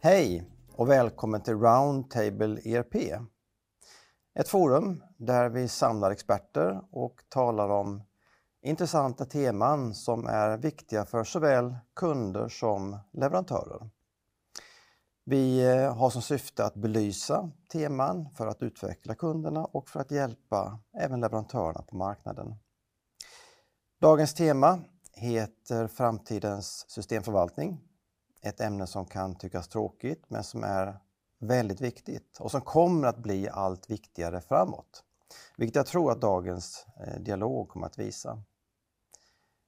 [0.00, 2.94] Hej och välkommen till Roundtable ERP.
[4.34, 8.02] Ett forum där vi samlar experter och talar om
[8.62, 13.90] intressanta teman som är viktiga för såväl kunder som leverantörer.
[15.24, 20.10] Vi eh, har som syfte att belysa teman för att utveckla kunderna och för att
[20.10, 22.54] hjälpa även leverantörerna på marknaden.
[24.00, 24.78] Dagens tema
[25.12, 27.87] heter Framtidens systemförvaltning.
[28.40, 30.98] Ett ämne som kan tyckas tråkigt men som är
[31.38, 35.04] väldigt viktigt och som kommer att bli allt viktigare framåt.
[35.56, 38.42] Vilket jag tror att dagens eh, dialog kommer att visa.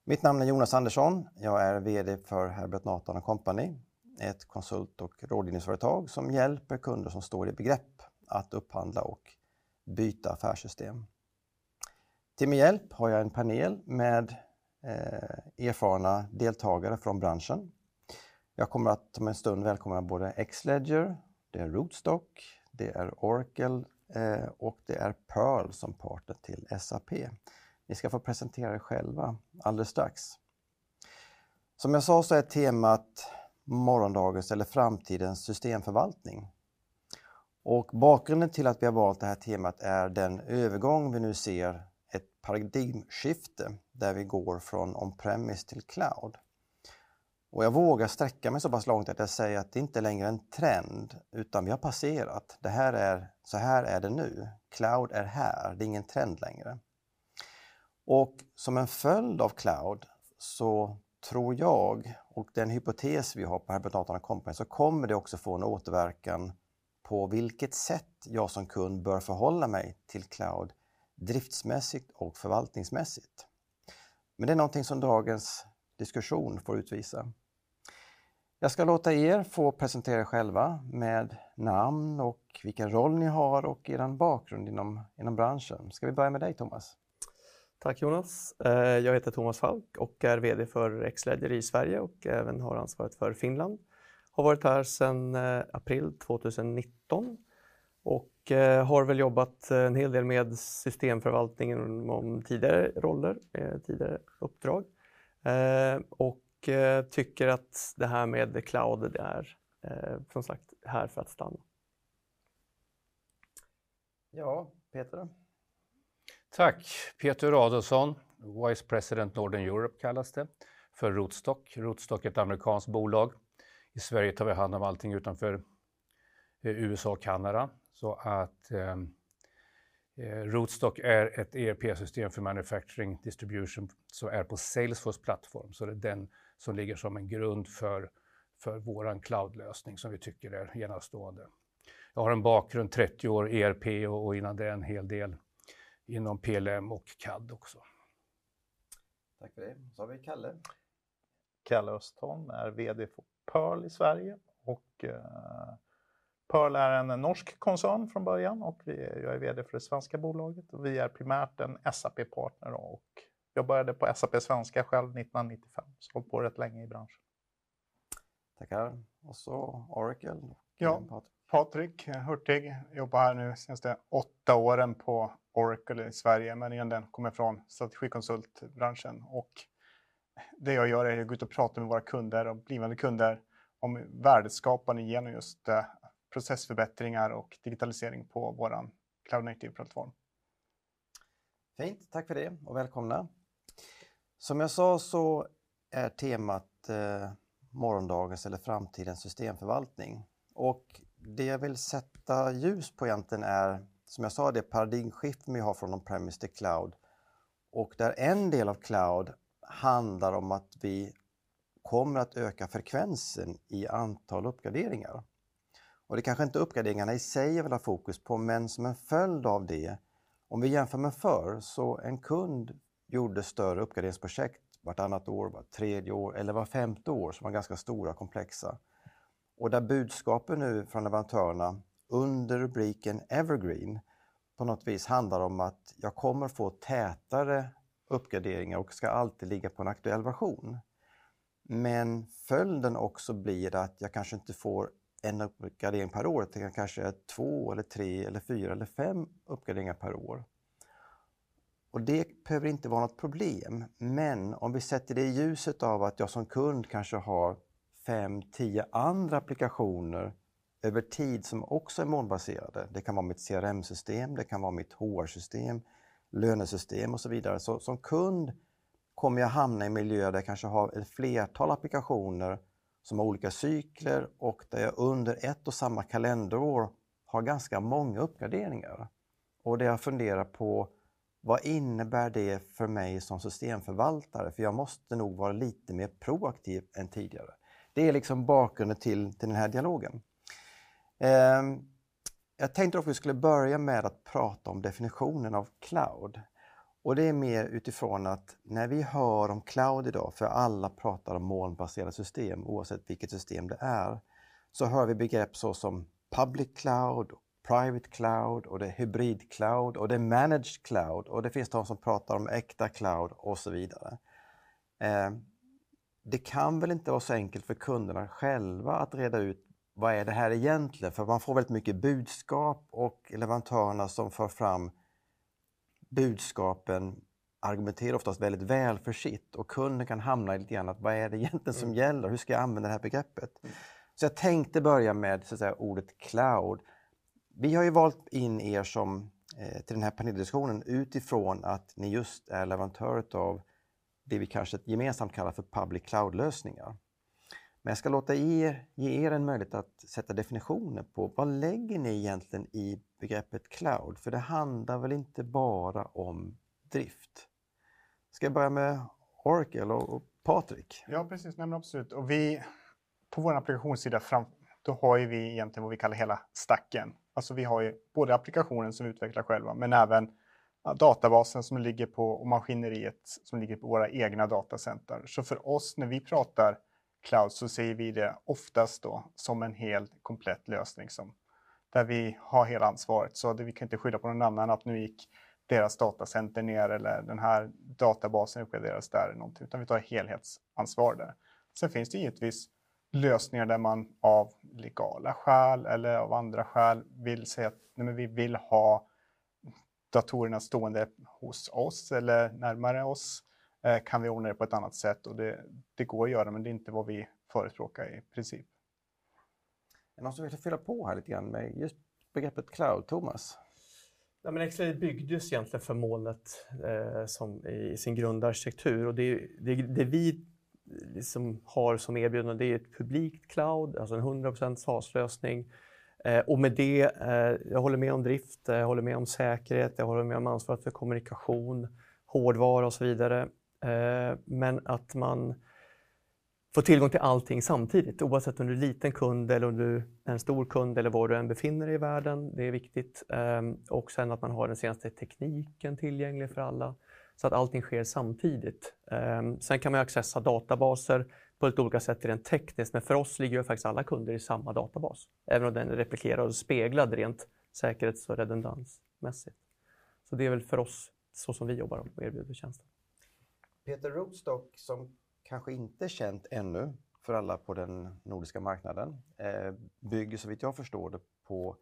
[0.05, 1.29] Mitt namn är Jonas Andersson.
[1.35, 3.75] Jag är VD för Herbert Nathan Company,
[4.21, 9.23] ett konsult och rådgivningsföretag som hjälper kunder som står i begrepp att upphandla och
[9.85, 11.07] byta affärssystem.
[12.39, 14.37] Till min hjälp har jag en panel med
[14.83, 17.73] eh, erfarna deltagare från branschen.
[18.61, 21.17] Jag kommer att om en stund välkomna både Xledger,
[21.51, 27.11] det är Rootstock, det är Oracle eh, och det är Pearl som partner till SAP.
[27.87, 30.23] Ni ska få presentera er själva alldeles strax.
[31.77, 33.33] Som jag sa så är temat
[33.65, 36.49] morgondagens eller framtidens systemförvaltning.
[37.63, 41.35] Och bakgrunden till att vi har valt det här temat är den övergång vi nu
[41.35, 46.37] ser, ett paradigmskifte där vi går från on-premise till cloud.
[47.53, 50.27] Och jag vågar sträcka mig så pass långt att jag säger att det inte längre
[50.27, 52.59] är en trend utan vi har passerat.
[52.61, 54.49] Det här är, så här är det nu.
[54.71, 56.79] Cloud är här, det är ingen trend längre.
[58.07, 60.07] Och som en följd av cloud
[60.39, 60.99] så
[61.31, 65.37] tror jag, och den hypotes vi har på Herbert Nathan Company, så kommer det också
[65.37, 66.53] få en återverkan
[67.03, 70.73] på vilket sätt jag som kund bör förhålla mig till cloud
[71.21, 73.47] driftsmässigt och förvaltningsmässigt.
[74.39, 75.67] Men det är någonting som dagens
[75.99, 77.33] diskussion får utvisa.
[78.63, 83.65] Jag ska låta er få presentera er själva med namn och vilken roll ni har
[83.65, 85.91] och er bakgrund inom, inom branschen.
[85.93, 86.97] Ska vi börja med dig Thomas?
[87.79, 88.55] Tack Jonas.
[88.65, 92.77] Eh, jag heter Thomas Falk och är VD för Xledger i Sverige och även har
[92.77, 93.79] ansvaret för Finland.
[94.31, 97.37] Har varit här sedan eh, april 2019
[98.03, 103.37] och eh, har väl jobbat en hel del med systemförvaltningen om tidigare roller,
[103.87, 104.85] tidigare uppdrag.
[106.11, 106.41] Och
[107.11, 109.57] tycker att det här med cloud är
[110.33, 111.61] som sagt här för att stanna.
[114.31, 115.29] Ja, Peter?
[116.51, 116.87] Tack!
[117.19, 118.15] Peter Adolfsson,
[118.69, 120.47] Vice President Northern Europe kallas det,
[120.95, 121.77] för Rootstock.
[121.77, 123.33] Rootstock är ett amerikanskt bolag.
[123.93, 125.55] I Sverige tar vi hand om allting utanför
[126.63, 127.71] eh, USA och Kanada.
[127.95, 128.97] Så att eh,
[130.27, 135.73] eh Rootstock är ett ERP-system för manufacturing distribution som är på Salesforce plattform.
[135.73, 136.29] Så det är den
[136.61, 138.11] som ligger som en grund för,
[138.63, 141.47] för vår cloudlösning som vi tycker är enastående.
[142.15, 145.37] Jag har en bakgrund 30 år ERP och, och innan det en hel del
[146.07, 147.79] inom PLM och CAD också.
[149.39, 149.77] Tack för det.
[149.95, 150.57] Så har vi Kalle.
[151.63, 155.11] Kalle Östholm är VD för Pearl i Sverige och uh,
[156.49, 159.81] Pearl är en norsk koncern från början och vi är, jag är VD för det
[159.81, 165.19] svenska bolaget och vi är primärt en SAP-partner och jag började på SAP Svenska själv
[165.19, 167.21] 1995, så hållit på rätt länge i branschen.
[168.59, 169.03] Tackar.
[169.23, 170.35] Och så Oracle.
[170.77, 177.07] Ja, Patrik Hurtig, jobbar här nu senaste åtta åren på Oracle i Sverige, men egentligen
[177.11, 179.23] kommer från strategikonsultbranschen.
[179.29, 179.51] Och
[180.59, 183.41] det jag gör är att gå ut och prata med våra kunder och blivande kunder
[183.81, 185.85] om värdeskapande genom just eh,
[186.33, 188.91] processförbättringar och digitalisering på vår
[189.29, 190.13] Cloud Native-plattform.
[191.77, 193.29] Fint, tack för det och välkomna.
[194.43, 195.47] Som jag sa så
[195.91, 197.31] är temat eh,
[197.71, 200.27] morgondagens eller framtidens systemförvaltning.
[200.55, 200.85] Och
[201.37, 205.75] det jag vill sätta ljus på egentligen är, som jag sa, det paradigmskifte vi har
[205.75, 206.95] från on-premise till cloud.
[207.73, 211.13] Och där en del av cloud handlar om att vi
[211.83, 215.25] kommer att öka frekvensen i antal uppgraderingar.
[216.07, 218.97] Och det kanske inte uppgraderingarna i sig jag vill ha fokus på, men som en
[218.97, 219.99] följd av det,
[220.49, 226.13] om vi jämför med förr, så en kund gjorde större uppgraderingsprojekt vartannat år, vart tredje
[226.13, 228.79] år eller var femte år som var ganska stora och komplexa.
[229.57, 234.01] Och där budskapen nu från leverantörerna under rubriken Evergreen
[234.59, 237.69] på något vis handlar om att jag kommer få tätare
[238.11, 240.79] uppgraderingar och ska alltid ligga på en aktuell version.
[241.63, 244.91] Men följden också blir att jag kanske inte får
[245.23, 250.15] en uppgradering per år, utan kanske två, eller tre, eller fyra eller fem uppgraderingar per
[250.15, 250.45] år.
[251.91, 256.03] Och det behöver inte vara något problem, men om vi sätter det i ljuset av
[256.03, 257.57] att jag som kund kanske har
[258.07, 260.33] fem, tio andra applikationer
[260.83, 262.89] över tid som också är molnbaserade.
[262.93, 265.81] Det kan vara mitt CRM-system, det kan vara mitt HR-system,
[266.33, 267.61] lönesystem och så vidare.
[267.61, 268.53] Så som kund
[269.15, 272.59] kommer jag hamna i miljöer där jag kanske har ett flertal applikationer
[273.03, 276.91] som har olika cykler och där jag under ett och samma kalenderår
[277.27, 279.09] har ganska många uppgraderingar.
[279.65, 280.89] Och det jag funderar på,
[281.41, 284.53] vad innebär det för mig som systemförvaltare?
[284.53, 287.51] För jag måste nog vara lite mer proaktiv än tidigare.
[287.93, 290.23] Det är liksom bakgrunden till, till den här dialogen.
[291.19, 291.63] Eh,
[292.57, 296.41] jag tänkte att vi skulle börja med att prata om definitionen av cloud.
[297.03, 301.35] Och det är mer utifrån att när vi hör om cloud idag, för alla pratar
[301.35, 304.21] om molnbaserade system oavsett vilket system det är,
[304.73, 307.31] så hör vi begrepp såsom public cloud,
[307.71, 311.69] private cloud och det är hybrid cloud och det är managed cloud och det finns
[311.69, 314.19] de som pratar om äkta cloud och så vidare.
[315.01, 315.31] Eh,
[316.25, 320.25] det kan väl inte vara så enkelt för kunderna själva att reda ut vad är
[320.25, 321.13] det här egentligen?
[321.13, 324.91] För man får väldigt mycket budskap och leverantörerna som för fram
[326.11, 327.21] budskapen
[327.61, 331.15] argumenterar oftast väldigt väl för sitt och kunden kan hamna i lite grann att vad
[331.15, 331.99] är det egentligen som mm.
[331.99, 332.29] gäller?
[332.29, 333.51] Hur ska jag använda det här begreppet?
[333.63, 333.75] Mm.
[334.15, 336.81] Så jag tänkte börja med så att säga, ordet cloud.
[337.55, 342.09] Vi har ju valt in er som, eh, till den här paneldiskussionen utifrån att ni
[342.09, 343.63] just är leverantör av
[344.25, 346.97] det vi kanske gemensamt kallar för public cloud-lösningar.
[347.83, 351.99] Men jag ska låta er, ge er en möjlighet att sätta definitioner på vad lägger
[351.99, 354.19] ni egentligen i begreppet cloud?
[354.19, 357.49] För det handlar väl inte bara om drift?
[358.31, 359.01] Ska jag börja med
[359.45, 361.05] Oracle och Patrik?
[361.09, 361.57] Ja, precis.
[361.57, 362.13] Nej, absolut.
[362.13, 362.63] Och vi,
[363.31, 364.45] på vår applikationssida fram,
[364.83, 367.15] då har ju vi egentligen vad vi kallar hela stacken.
[367.35, 370.31] Alltså vi har ju både applikationen som vi utvecklar själva, men även
[370.97, 375.23] databasen som ligger på och maskineriet som ligger på våra egna datacenter.
[375.27, 376.79] Så för oss när vi pratar
[377.23, 381.35] cloud så ser vi det oftast då som en hel komplett lösning som,
[381.93, 383.37] där vi har hela ansvaret.
[383.37, 385.29] Så det, vi kan inte skylla på någon annan att nu gick
[385.67, 391.15] deras datacenter ner eller den här databasen uppgraderades där, eller någonting, utan vi tar helhetsansvar
[391.15, 391.35] där.
[391.79, 392.69] Sen finns det givetvis
[393.13, 398.27] lösningar där man av legala skäl eller av andra skäl vill säga att nej, vi
[398.27, 399.07] vill ha
[400.13, 401.09] datorerna stående
[401.41, 403.43] hos oss eller närmare oss.
[403.83, 405.65] Eh, kan vi ordna det på ett annat sätt och det,
[405.95, 408.67] det går att göra men det är inte vad vi förespråkar i princip.
[410.17, 411.97] Är någon som vill fylla på här lite grann med just
[412.35, 413.59] begreppet cloud, Thomas?
[414.43, 419.75] Ja, men XLA byggdes egentligen för molnet eh, som i sin grundarkitektur och det, det,
[419.75, 420.47] det vi
[421.15, 425.73] liksom har som erbjudande det är ett publikt cloud, alltså en 100% SaaS-lösning.
[426.25, 429.27] Eh, och med det, eh, jag håller med om drift, eh, jag håller med om
[429.27, 431.89] säkerhet, jag håller med om ansvaret för kommunikation,
[432.27, 433.49] hårdvara och så vidare.
[433.85, 435.55] Eh, men att man
[436.75, 439.97] får tillgång till allting samtidigt oavsett om du är en liten kund eller om du
[439.97, 442.57] är en stor kund eller var du än befinner dig i världen.
[442.57, 443.23] Det är viktigt.
[443.29, 446.95] Ehm, och sen att man har den senaste tekniken tillgänglig för alla
[447.41, 448.95] så att allting sker samtidigt.
[449.11, 453.39] Ehm, sen kan man accessa databaser på lite olika sätt rent tekniskt men för oss
[453.39, 455.29] ligger ju faktiskt alla kunder i samma databas.
[455.47, 459.57] Även om den är replikerad och speglad rent säkerhets och redundansmässigt.
[460.25, 462.87] Så det är väl för oss så som vi jobbar och erbjuder tjänsten.
[463.85, 466.93] Peter Rootstock, som kanske inte är känt ännu
[467.27, 471.77] för alla på den nordiska marknaden, eh, bygger så vitt jag förstår det på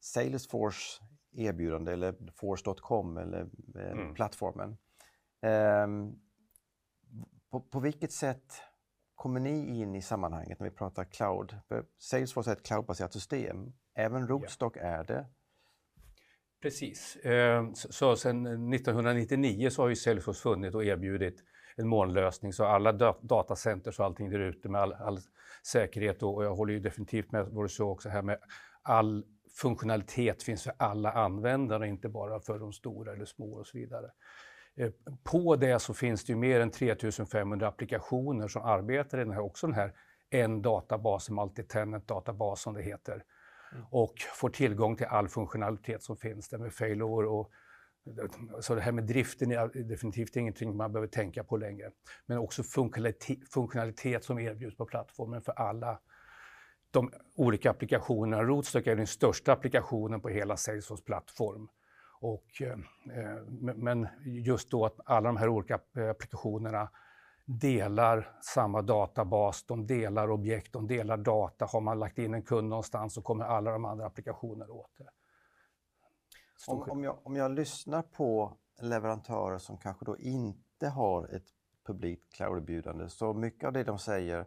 [0.00, 1.02] Salesforce
[1.34, 4.14] erbjudande eller force.com eller eh, mm.
[4.14, 4.76] plattformen.
[5.44, 5.86] Eh,
[7.50, 8.52] på, på vilket sätt
[9.14, 11.56] kommer ni in i sammanhanget när vi pratar cloud?
[11.98, 13.72] Salesforce är ett cloudbaserat system.
[13.94, 14.80] Även Rootstock ja.
[14.80, 15.26] är det.
[16.62, 17.16] Precis.
[17.16, 21.42] Eh, så sedan 1999 så har ju Salesforce funnit och erbjudit
[21.76, 25.18] en molnlösning så alla datacenter och allting där ute med all, all
[25.66, 28.38] säkerhet och, jag håller ju definitivt med vad du sa också här med
[28.82, 29.24] all
[29.60, 34.10] funktionalitet finns för alla användare, inte bara för de stora eller små och så vidare.
[34.76, 34.90] Eh,
[35.22, 39.40] på det så finns det ju mer än 3500 applikationer som arbetar i den här,
[39.40, 39.92] också den här
[40.30, 43.24] en databas, multi-tenant databas som det heter.
[43.72, 43.84] Mm.
[43.90, 47.50] Och får tillgång till all funktionalitet som finns där med failover och
[48.60, 51.90] så det här med driften är definitivt ingenting man behöver tänka på längre.
[52.26, 56.00] Men också funktionalitet, funktionalitet som erbjuds på plattformen för alla
[56.90, 58.42] de olika applikationerna.
[58.42, 61.68] Rootstock är den största applikationen på hela Salesforce plattform.
[62.24, 62.76] Och, eh,
[63.74, 65.74] men just då att alla de här olika
[66.10, 66.90] applikationerna
[67.44, 71.64] delar samma databas, de delar objekt, de delar data.
[71.64, 75.08] Har man lagt in en kund någonstans så kommer alla de andra applikationerna åt det.
[76.66, 81.46] Om, om, jag, om jag lyssnar på leverantörer som kanske då inte har ett
[81.86, 84.46] publikt cloud-erbjudande så mycket av det de säger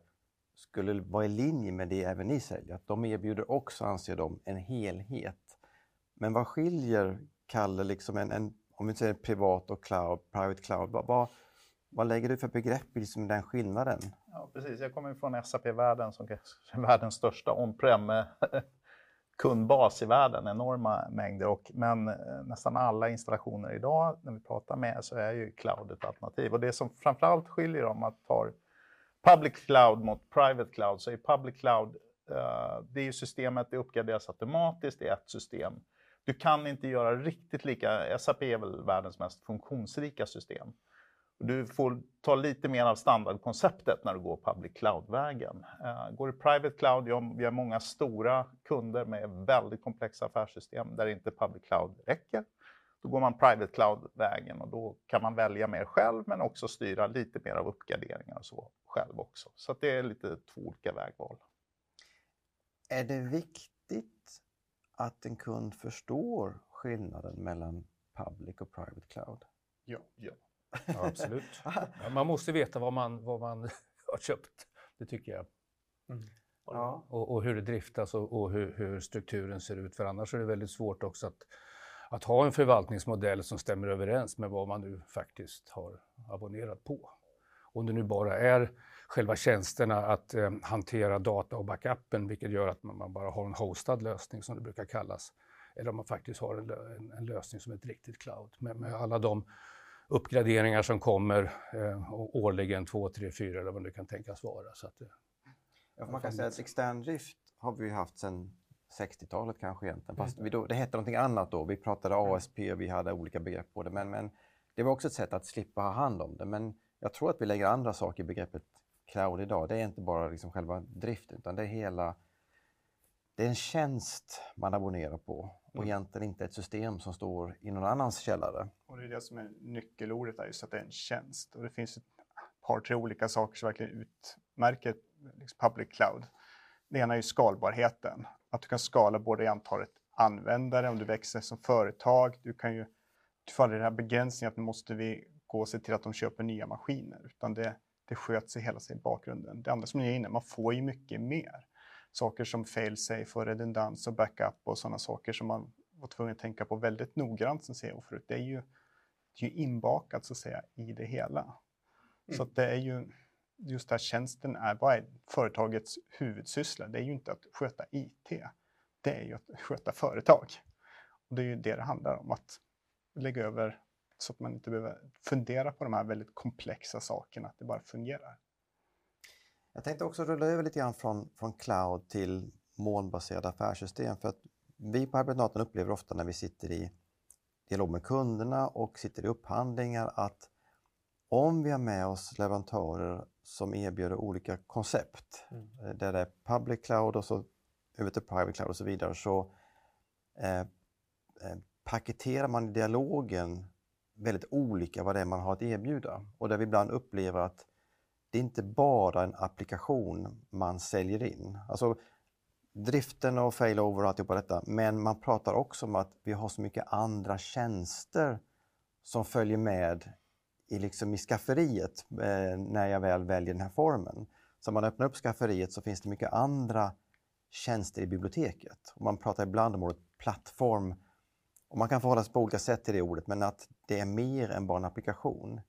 [0.55, 2.75] skulle vara i linje med det även ni säljer.
[2.75, 5.59] Att de erbjuder också, anser de, en helhet.
[6.13, 10.89] Men vad skiljer, Kalle, liksom en, en om vi säger privat och cloud, private cloud,
[10.89, 11.29] vad, vad,
[11.89, 13.99] vad lägger du för begrepp i liksom den skillnaden?
[14.31, 14.79] Ja, precis.
[14.79, 16.39] Jag kommer från SAP-världen som är
[16.81, 18.25] världens största on-prem eh,
[19.37, 21.47] kundbas i världen, enorma mängder.
[21.47, 25.91] Och, men eh, nästan alla installationer idag, när vi pratar med, så är ju cloud
[25.91, 26.53] ett alternativ.
[26.53, 28.47] Och det som framförallt skiljer om att ta
[29.23, 31.95] public cloud mot private cloud, så är public cloud,
[32.31, 35.73] uh, det är ju systemet, det uppgraderas automatiskt, det är ett system.
[36.27, 40.73] Du kan inte göra riktigt lika, SAP är väl världens mest funktionsrika system.
[41.39, 45.65] Du får ta lite mer av standardkonceptet när du går public cloud-vägen.
[45.83, 50.95] Eh, går du private cloud, ja, vi har många stora kunder med väldigt komplexa affärssystem
[50.95, 52.43] där inte public cloud räcker.
[53.01, 57.07] Då går man private cloud-vägen och då kan man välja mer själv men också styra
[57.07, 59.49] lite mer av uppgraderingar och så själv också.
[59.55, 61.37] Så det är lite två olika vägval.
[62.89, 64.41] Är det viktigt
[64.97, 69.45] att en kund förstår skillnaden mellan public och private cloud?
[69.85, 69.99] Ja.
[70.15, 70.31] ja.
[70.85, 71.43] Ja, absolut.
[72.03, 73.61] Ja, man måste veta vad man, vad man
[74.11, 75.45] har köpt, det tycker jag.
[76.09, 76.29] Mm.
[76.65, 77.05] Ja.
[77.09, 79.95] Och, och, hur det driftas och, och hur, hur, strukturen ser ut.
[79.95, 81.37] För annars är det väldigt svårt också att,
[82.09, 87.09] att ha en förvaltningsmodell som stämmer överens med vad man nu faktiskt har abonnerat på.
[87.73, 88.71] Om det nu bara är
[89.07, 93.45] själva tjänsterna att eh, hantera data och backupen, vilket gör att man, man, bara har
[93.45, 95.33] en hostad lösning som det brukar kallas.
[95.75, 98.93] Eller om man faktiskt har en, en, en lösning som ett riktigt cloud med, med
[98.93, 99.45] alla de
[100.07, 104.73] uppgraderingar som kommer eh, årligen, två, tre, fyra eller vad det kan tänkas vara.
[104.73, 105.07] Så att, eh,
[105.95, 108.57] ja, man kan säga att extern drift har vi haft sedan
[108.99, 110.15] 60-talet kanske egentligen.
[110.15, 111.65] Fast vi då, det hette någonting annat då.
[111.65, 113.89] Vi pratade ASP och vi hade olika begrepp på det.
[113.89, 114.31] Men, men
[114.75, 116.45] det var också ett sätt att slippa ha hand om det.
[116.45, 118.63] Men jag tror att vi lägger andra saker i begreppet
[119.07, 119.69] cloud idag.
[119.69, 122.15] Det är inte bara liksom själva driften utan det är hela
[123.37, 125.87] det är en tjänst man abonnerar på och mm.
[125.87, 128.69] egentligen inte ett system som står i någon annans källare.
[128.85, 131.55] Och det är det som är nyckelordet, är just att det är en tjänst.
[131.55, 132.03] Och det finns ett
[132.67, 134.95] par, tre olika saker som verkligen utmärker
[135.35, 136.25] liksom public cloud.
[136.89, 141.05] Det ena är ju skalbarheten, att du kan skala både i antalet användare, om du
[141.05, 142.85] växer som företag, du kan ju,
[143.43, 146.03] du får aldrig den här begränsningen att nu måste vi gå och se till att
[146.03, 147.75] de köper nya maskiner, utan det,
[148.07, 149.61] det sköts i hela sin bakgrunden.
[149.61, 151.65] Det andra som ni är inne, man får ju mycket mer
[152.11, 156.39] saker som fail-safe och redundans och backup och sådana saker som man var tvungen att
[156.39, 158.25] tänka på väldigt noggrant som CEO förut.
[158.27, 158.61] Det är ju,
[159.39, 161.41] det är ju inbakat så att säga i det hela.
[161.41, 162.37] Mm.
[162.37, 163.11] Så det är ju
[163.57, 166.87] just där tjänsten är, vad är företagets huvudsyssla?
[166.87, 168.41] Det är ju inte att sköta IT.
[169.01, 170.47] Det är ju att sköta företag.
[171.29, 172.59] Och det är ju det det handlar om, att
[173.15, 173.79] lägga över
[174.17, 177.81] så att man inte behöver fundera på de här väldigt komplexa sakerna, att det bara
[177.81, 178.37] fungerar.
[179.73, 184.17] Jag tänkte också rulla över lite grann från, från cloud till molnbaserade affärssystem.
[184.17, 184.39] För att
[184.77, 186.91] vi på Hybrid upplever ofta när vi sitter i
[187.69, 190.49] dialog med kunderna och sitter i upphandlingar att
[191.29, 195.69] om vi har med oss leverantörer som erbjuder olika koncept, mm.
[195.79, 197.43] Eh, där det är public cloud och så
[197.97, 199.51] över till private cloud och så vidare, så
[200.39, 203.65] eh, eh, paketerar man i dialogen
[204.17, 206.25] väldigt olika vad det är man har att erbjuda.
[206.37, 207.65] Och där vi ibland upplever att
[208.29, 211.57] det är inte bara en applikation man säljer in.
[211.69, 211.95] Alltså
[212.73, 216.61] driften och failover och alltihopa detta, men man pratar också om att vi har så
[216.61, 218.39] mycket andra tjänster
[219.03, 220.13] som följer med
[220.69, 224.27] i, liksom i skafferiet eh, när jag väl väljer den här formen.
[224.59, 226.91] Så om man öppnar upp skafferiet så finns det mycket andra
[227.49, 228.93] tjänster i biblioteket.
[228.95, 230.95] Och man pratar ibland om ordet plattform
[231.69, 234.05] och man kan förhålla sig på olika sätt till det ordet, men att det är
[234.05, 235.61] mer än bara en applikation.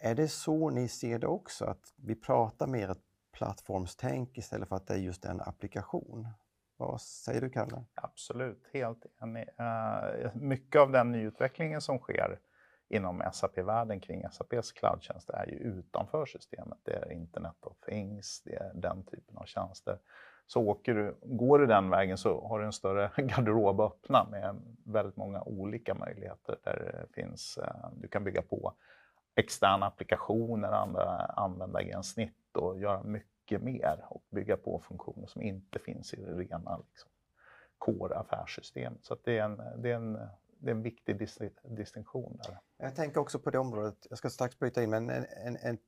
[0.00, 4.76] Är det så ni ser det också, att vi pratar mer ett plattformstänk istället för
[4.76, 6.28] att det är just en applikation?
[6.76, 7.84] Vad säger du, Kalle?
[7.94, 9.48] Absolut, helt enig.
[9.60, 12.38] Uh, mycket av den nyutvecklingen som sker
[12.88, 16.78] inom SAP-världen kring SAPs cloudtjänster är ju utanför systemet.
[16.82, 19.98] Det är Internet of Things, det är den typen av tjänster.
[20.48, 24.26] Så åker du, går du den vägen så har du en större garderob att öppna
[24.30, 28.72] med väldigt många olika möjligheter där det finns, eh, du kan bygga på
[29.34, 31.04] externa applikationer, andra
[31.36, 36.78] användargränssnitt och göra mycket mer och bygga på funktioner som inte finns i det rena
[36.90, 37.10] liksom,
[37.78, 38.98] core-affärssystemet.
[39.02, 40.12] Så det är, en, det, är en,
[40.58, 42.40] det är en viktig dis distinktion.
[42.44, 42.58] Där.
[42.76, 45.78] Jag tänker också på det området, jag ska strax bryta in, men en, en, en,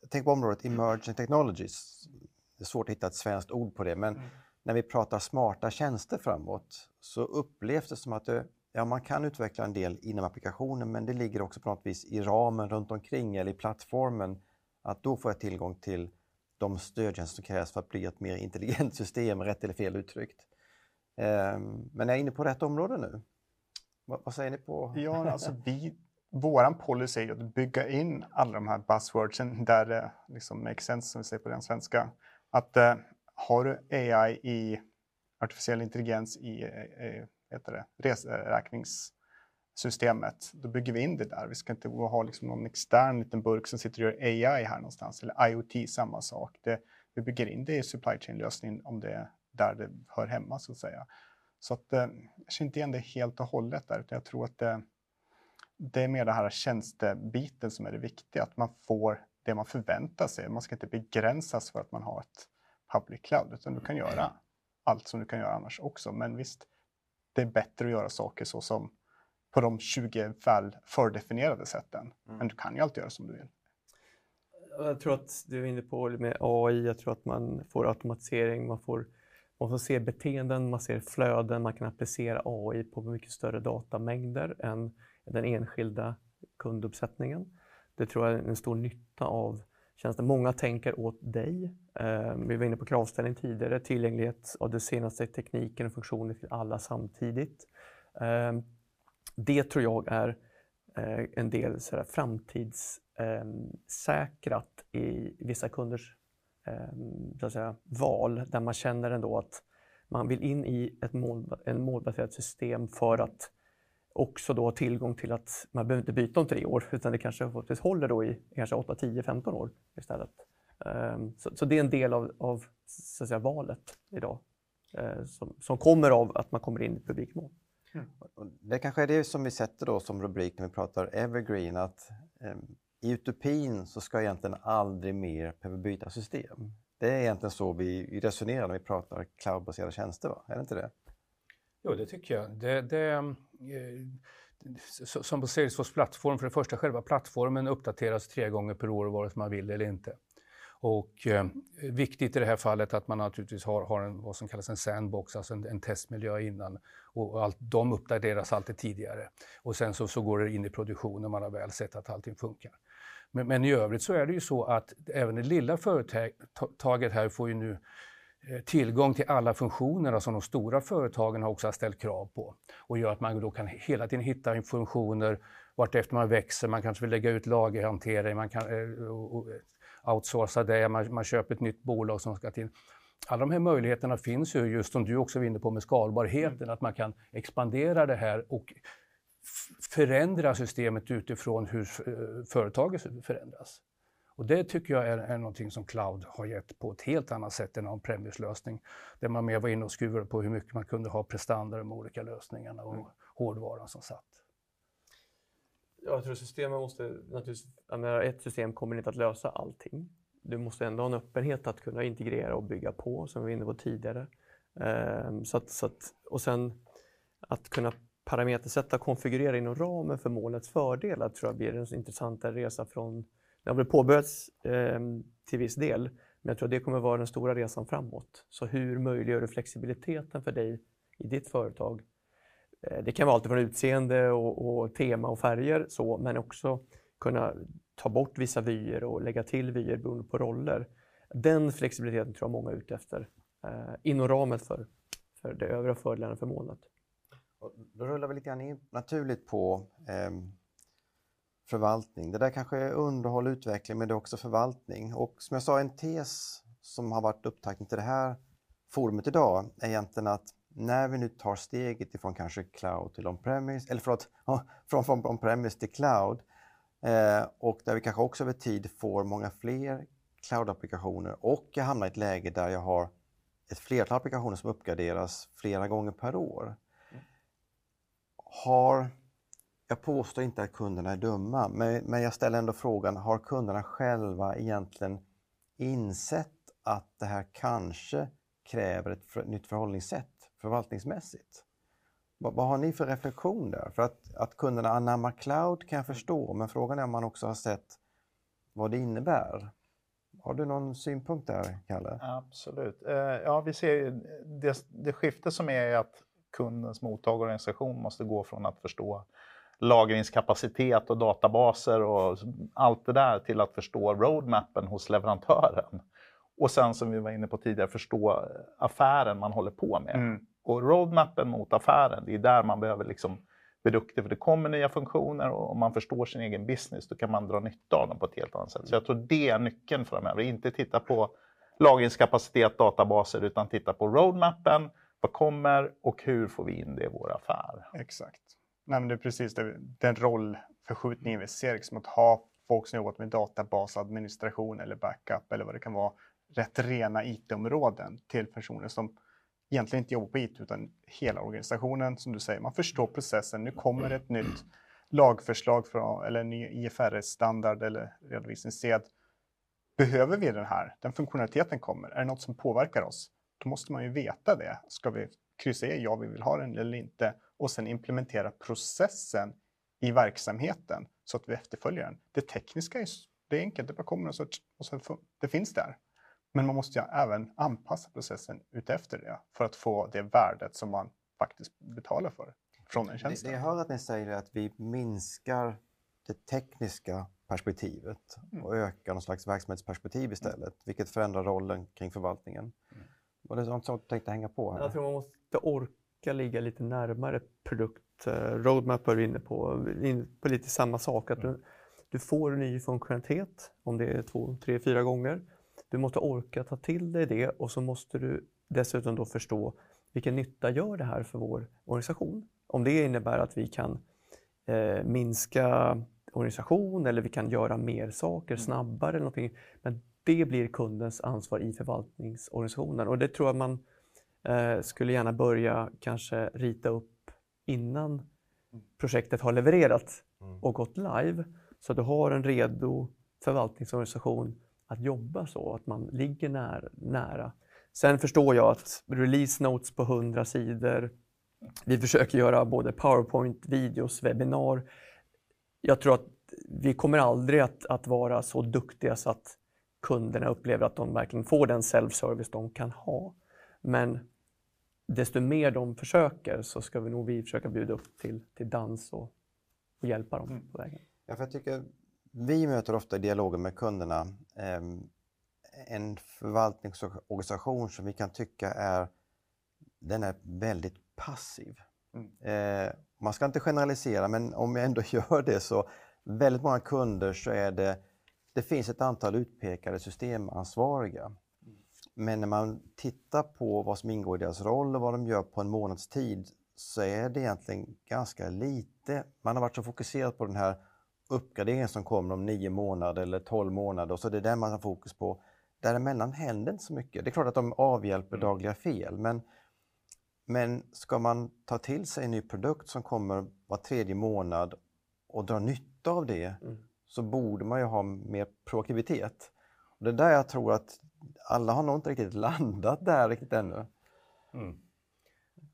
[0.00, 2.08] jag tänker på området emerging technologies.
[2.56, 4.28] Det är svårt att hitta ett svenskt ord på det, men mm.
[4.62, 8.46] när vi pratar smarta tjänster framåt så upplevs det som att det
[8.76, 12.04] Ja, man kan utveckla en del inom applikationen men det ligger också på något vis
[12.04, 14.38] i ramen runt omkring eller i plattformen
[14.82, 16.10] att då får jag tillgång till
[16.58, 20.40] de stödtjänster som krävs för att bli ett mer intelligent system, rätt eller fel uttryckt.
[21.16, 23.22] Ehm, men är jag inne på rätt område nu?
[24.04, 24.92] Vad, vad säger ni på?
[24.96, 25.94] Ja, alltså vi,
[26.30, 31.08] våran policy är att bygga in alla de här buzzwordsen där det liksom makes sense,
[31.08, 32.10] som vi säger på den svenska.
[32.56, 32.94] Att eh,
[33.34, 34.80] har du AI i
[35.40, 36.70] artificiell intelligens i eh,
[37.48, 41.46] det, resräkningssystemet, då bygger vi in det där.
[41.46, 44.76] Vi ska inte ha liksom någon extern liten burk som sitter och gör AI här
[44.76, 46.58] någonstans, eller IoT, samma sak.
[46.62, 46.80] Det,
[47.14, 50.72] vi bygger in det i supply chain-lösningen om det är där det hör hemma, så
[50.72, 51.06] att säga.
[51.60, 54.44] Så att, eh, jag känner inte igen det helt och hållet där, utan jag tror
[54.44, 54.82] att det,
[55.76, 59.66] det är mer den här tjänstebiten som är det viktiga, att man får det man
[59.66, 60.48] förväntar sig.
[60.48, 62.48] Man ska inte begränsas för att man har ett
[62.92, 64.32] public cloud, utan du kan göra
[64.84, 66.12] allt som du kan göra annars också.
[66.12, 66.66] Men visst,
[67.32, 68.90] det är bättre att göra saker så som
[69.54, 72.00] på de 20 väl fördefinierade sätten.
[72.00, 72.38] Mm.
[72.38, 73.48] Men du kan ju alltid göra som du vill.
[74.78, 78.66] Jag tror att du är inne på med AI, jag tror att man får automatisering,
[78.66, 79.06] man får,
[79.60, 84.64] man får se beteenden, man ser flöden, man kan applicera AI på mycket större datamängder
[84.64, 86.16] än den enskilda
[86.58, 87.58] kunduppsättningen.
[87.96, 89.62] Det tror jag är en stor nytta av
[89.96, 90.26] tjänsten.
[90.26, 91.74] Många tänker åt dig.
[91.94, 96.48] Ehm, vi var inne på kravställning tidigare, tillgänglighet av den senaste tekniken och funktioner till
[96.50, 97.68] alla samtidigt.
[98.20, 98.62] Ehm,
[99.36, 100.36] det tror jag är
[100.96, 106.16] eh, en del så framtidssäkrat ehm, i vissa kunders
[107.40, 109.62] så att säga, val där man känner ändå att
[110.08, 113.50] man vill in i ett mål, en målbaserat system för att
[114.16, 117.50] också då tillgång till att man behöver inte byta om tre år utan det kanske
[117.50, 120.30] faktiskt håller då i kanske 8, 10, 15 år istället.
[120.78, 124.38] Um, så, så, det är en del av, av så att säga, valet idag
[124.98, 127.50] uh, som, som kommer av att man kommer in i publikmål.
[127.94, 128.06] Mm.
[128.60, 132.08] Det kanske är det som vi sätter då som rubrik när vi pratar evergreen att
[132.40, 136.72] um, i utopin så ska egentligen aldrig mer behöva byta system.
[136.98, 140.44] Det är egentligen så vi resonerar när vi pratar cloudbaserade tjänster, va?
[140.48, 140.90] är det inte det?
[141.82, 142.50] Jo, det tycker jag.
[142.50, 143.22] Det, det, eh,
[143.60, 144.06] Eh,
[145.22, 149.30] som på Salesforce plattform, för det första själva plattformen uppdateras tre gånger per år vare
[149.30, 150.16] sig man vill eller inte.
[150.80, 151.46] Och eh,
[151.82, 154.76] viktigt i det här fallet att man naturligtvis har, har en, vad som kallas en
[154.76, 156.78] sandbox, alltså en, en testmiljö innan.
[157.12, 159.28] Och allt, de uppdateras alltid tidigare.
[159.62, 162.10] Och sen så, så går det in i produktion när man har väl sett att
[162.10, 162.72] allting funkar.
[163.30, 167.28] Men, men i övrigt så är det ju så att även det lilla företaget här
[167.28, 167.78] får ju nu
[168.64, 172.54] tillgång till alla funktioner som de stora företagen har också ställt krav på
[172.88, 175.38] och gör att man då kan hela tiden hitta funktioner
[175.76, 176.68] vartefter man växer.
[176.68, 181.60] Man kanske vill lägga ut lagerhantering, man kan eh, outsourca det, man, man köper ett
[181.60, 182.68] nytt bolag som ska till.
[183.26, 186.62] Alla de här möjligheterna finns ju, just som du också var inne på med skalbarheten,
[186.62, 186.70] mm.
[186.70, 188.64] att man kan expandera det här och
[189.90, 193.80] förändra systemet utifrån hur eh, företaget förändras.
[194.36, 197.52] Och det tycker jag är, är någonting som cloud har gett på ett helt annat
[197.52, 198.80] sätt än on-premise-lösning.
[199.20, 201.92] Där man mer var inne och skruvade på hur mycket man kunde ha prestanda de
[201.92, 203.06] olika lösningarna och mm.
[203.34, 204.24] hårdvaran som satt.
[206.02, 210.08] Jag tror systemet måste naturligtvis, menar, ett system kommer inte att lösa allting.
[210.42, 213.56] Du måste ändå ha en öppenhet att kunna integrera och bygga på, som vi var
[213.56, 214.26] inne på tidigare.
[214.80, 216.84] Ehm, så att, så att, och sen
[217.40, 217.92] att kunna
[218.24, 223.24] parametersätta och konfigurera inom ramen för målets fördelar tror jag blir en intressantare resa från
[223.66, 225.00] det har väl påbörjats eh,
[225.48, 228.44] till viss del, men jag tror att det kommer vara den stora resan framåt.
[228.48, 230.82] Så hur möjliggör du flexibiliteten för dig
[231.18, 232.02] i ditt företag?
[232.82, 236.80] Eh, det kan vara allt från utseende och, och, tema och färger, så, men också
[237.20, 237.54] kunna
[237.94, 240.88] ta bort vissa vyer och lägga till vyer beroende på roller.
[241.34, 243.28] Den flexibiliteten tror jag många är ute efter
[243.64, 244.86] eh, inom ramen för,
[245.42, 246.80] för det övriga fördelarna för molnet.
[247.92, 250.30] Då rullar vi lite grann in naturligt på eh,
[251.66, 252.32] förvaltning.
[252.32, 255.14] Det där kanske är underhåll och utveckling, men det är också förvaltning.
[255.14, 258.36] Och som jag sa, en tes som har varit upptakten till det här
[258.92, 263.90] forumet idag är egentligen att när vi nu tar steget ifrån kanske cloud till on-premise,
[263.90, 264.28] eller förlåt,
[264.90, 266.40] från, från on-premise till cloud,
[267.02, 270.06] eh, och där vi kanske också över tid får många fler
[270.48, 273.08] cloud-applikationer och jag hamnar i ett läge där jag har
[273.70, 276.76] ett flertal applikationer som uppgraderas flera gånger per år.
[277.10, 277.24] Mm.
[278.64, 279.10] Har
[279.88, 283.82] jag påstår inte att kunderna är dumma, men, men jag ställer ändå frågan, har kunderna
[283.82, 285.18] själva egentligen
[285.76, 286.48] insett
[286.82, 288.28] att det här kanske
[288.64, 291.64] kräver ett för, nytt förhållningssätt förvaltningsmässigt?
[292.38, 293.90] Vad, vad, har ni för reflektion där?
[293.94, 297.46] För att, att kunderna anammar cloud kan jag förstå, men frågan är om man också
[297.46, 297.86] har sett
[298.72, 299.70] vad det innebär.
[300.42, 302.18] Har du någon synpunkt där, Kalle?
[302.22, 303.02] Absolut.
[303.02, 304.10] Eh, ja, vi ser ju
[304.44, 309.24] det, det skifte som är att kundens mottagarorganisation måste gå från att förstå
[309.80, 312.38] lagringskapacitet och databaser och
[312.74, 316.00] allt det där till att förstå roadmappen hos leverantören.
[316.58, 320.14] Och sen som vi var inne på tidigare, förstå affären man håller på med.
[320.14, 320.40] Mm.
[320.64, 323.38] Och roadmappen mot affären, det är där man behöver liksom
[323.82, 324.24] bli duktig.
[324.24, 327.48] För det kommer nya funktioner och om man förstår sin egen business då kan man
[327.48, 328.88] dra nytta av dem på ett helt annat sätt.
[328.88, 330.40] Så jag tror det är nyckeln framöver.
[330.40, 331.30] Inte titta på
[331.78, 334.90] lagringskapacitet, databaser, utan titta på roadmappen.
[335.20, 338.00] Vad kommer och hur får vi in det i vår affär?
[338.00, 338.55] Exakt.
[338.86, 342.96] Nej, men det är precis det, den rollförskjutningen vi ser, liksom att ha folk som
[342.96, 346.12] jobbat med databasadministration eller backup eller vad det kan vara,
[346.54, 349.16] rätt rena IT-områden till personer som
[349.70, 352.18] egentligen inte jobbar på IT utan hela organisationen.
[352.18, 353.64] Som du säger, man förstår processen.
[353.64, 354.64] Nu kommer ett nytt
[355.08, 359.02] lagförslag från, eller en ny IFRS-standard eller redovisningssed.
[359.96, 360.94] Behöver vi den här?
[361.00, 362.08] Den funktionaliteten kommer.
[362.08, 363.30] Är det något som påverkar oss?
[363.58, 364.80] Då måste man ju veta det.
[364.88, 367.34] Ska vi kryssa i ja, vi vill ha den eller inte?
[367.58, 369.54] Och sen implementera processen
[370.00, 372.18] i verksamheten så att vi efterföljer den.
[372.32, 373.06] Det tekniska är,
[373.48, 374.46] det är enkelt, det bara kommer och, så,
[374.78, 375.98] och så, det finns där.
[376.54, 380.90] Men man måste ju även anpassa processen utefter det för att få det värdet som
[380.90, 382.54] man faktiskt betalar för
[382.90, 383.42] från en tjänst.
[383.42, 385.76] Det, det jag hör att ni säger är att vi minskar
[386.26, 388.64] det tekniska perspektivet Mm.
[388.64, 392.72] och ökar någon slags verksamhetsperspektiv istället, vilket förändrar rollen kring förvaltningen.
[393.42, 394.72] Var det något som du tänkte hänga på?
[394.72, 394.80] Här?
[394.80, 395.92] Jag tror man måste orka
[396.24, 398.26] ligga lite närmare produkt.
[398.26, 401.30] Eh, Roadmap är vi inne på, in på lite samma sak.
[401.30, 401.62] Att du,
[402.08, 405.40] du får ny funktionalitet, om det är två, tre, fyra gånger.
[405.88, 409.74] Du måste orka ta till dig det och så måste du dessutom då förstå
[410.12, 412.48] vilken nytta gör det här för vår organisation?
[412.66, 414.02] Om det innebär att vi kan
[414.66, 415.96] eh, minska
[416.32, 419.56] organisation eller vi kan göra mer saker snabbare eller någonting.
[419.82, 423.78] Men det blir kundens ansvar i förvaltningsorganisationen och det tror jag man
[424.48, 427.30] eh, skulle gärna börja kanske rita upp
[427.66, 428.22] innan
[428.98, 430.22] projektet har levererat
[430.60, 431.44] och gått live.
[431.80, 433.08] Så att du har en redo
[433.44, 434.56] förvaltningsorganisation
[434.86, 437.52] att jobba så, att man ligger när, nära.
[437.92, 441.10] Sen förstår jag att release notes på 100 sidor,
[441.84, 444.82] vi försöker göra både powerpoint, videos, webbinar.
[445.80, 446.26] Jag tror att
[446.68, 449.58] vi kommer aldrig att, att vara så duktiga så att
[450.02, 453.34] kunderna upplever att de verkligen får den self-service de kan ha.
[453.80, 454.18] Men
[455.06, 459.12] desto mer de försöker så ska vi nog vi försöka bjuda upp till, till dans
[459.12, 459.32] och,
[460.02, 461.02] och hjälpa dem på vägen.
[461.26, 461.82] Ja, för jag tycker
[462.30, 465.08] vi möter ofta i dialogen med kunderna ehm,
[465.86, 469.08] en förvaltningsorganisation som vi kan tycka är,
[470.00, 471.76] den är väldigt passiv.
[472.40, 475.88] Eh, man ska inte generalisera, men om jag ändå gör det så
[476.24, 477.98] väldigt många kunder så är det,
[478.54, 481.36] det finns ett antal utpekade systemansvariga.
[482.18, 485.42] Men när man tittar på vad som ingår i deras roll och vad de gör
[485.42, 489.24] på en månads tid så är det egentligen ganska lite.
[489.42, 490.76] Man har varit så fokuserad på den här
[491.28, 494.72] uppgraderingen som kommer om nio månader eller tolv månader och så är det den man
[494.72, 495.42] har fokus på.
[495.82, 497.24] Däremellan händer inte så mycket.
[497.24, 499.42] Det är klart att de avhjälper dagliga fel men,
[500.46, 504.74] men ska man ta till sig en ny produkt som kommer var tredje månad
[505.28, 506.54] och dra nytta av det
[507.06, 509.52] så borde man ju ha mer proaktivitet.
[509.98, 511.00] Det är där jag tror att
[511.48, 513.86] alla har nog inte riktigt landat där riktigt ännu.
[514.54, 514.78] Mm.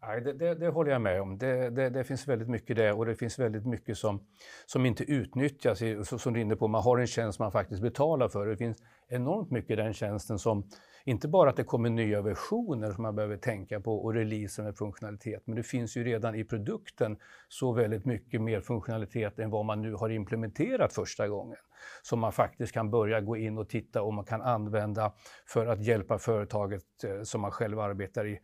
[0.07, 1.39] Nej, det, det, det håller jag med om.
[1.39, 2.93] Det, det, det finns väldigt mycket det.
[2.93, 4.21] och det finns väldigt mycket som,
[4.67, 5.83] som inte utnyttjas.
[5.83, 8.47] i- Som du är inne på, man har en tjänst man faktiskt betalar för.
[8.47, 10.69] Det finns enormt mycket i den tjänsten som,
[11.05, 14.77] inte bara att det kommer nya versioner som man behöver tänka på och releaser med
[14.77, 17.17] funktionalitet, men det finns ju redan i produkten
[17.49, 21.59] så väldigt mycket mer funktionalitet än vad man nu har implementerat första gången.
[22.03, 25.13] Som man faktiskt kan börja gå in och titta om man kan använda
[25.47, 28.39] för att hjälpa företaget eh, som man själv arbetar i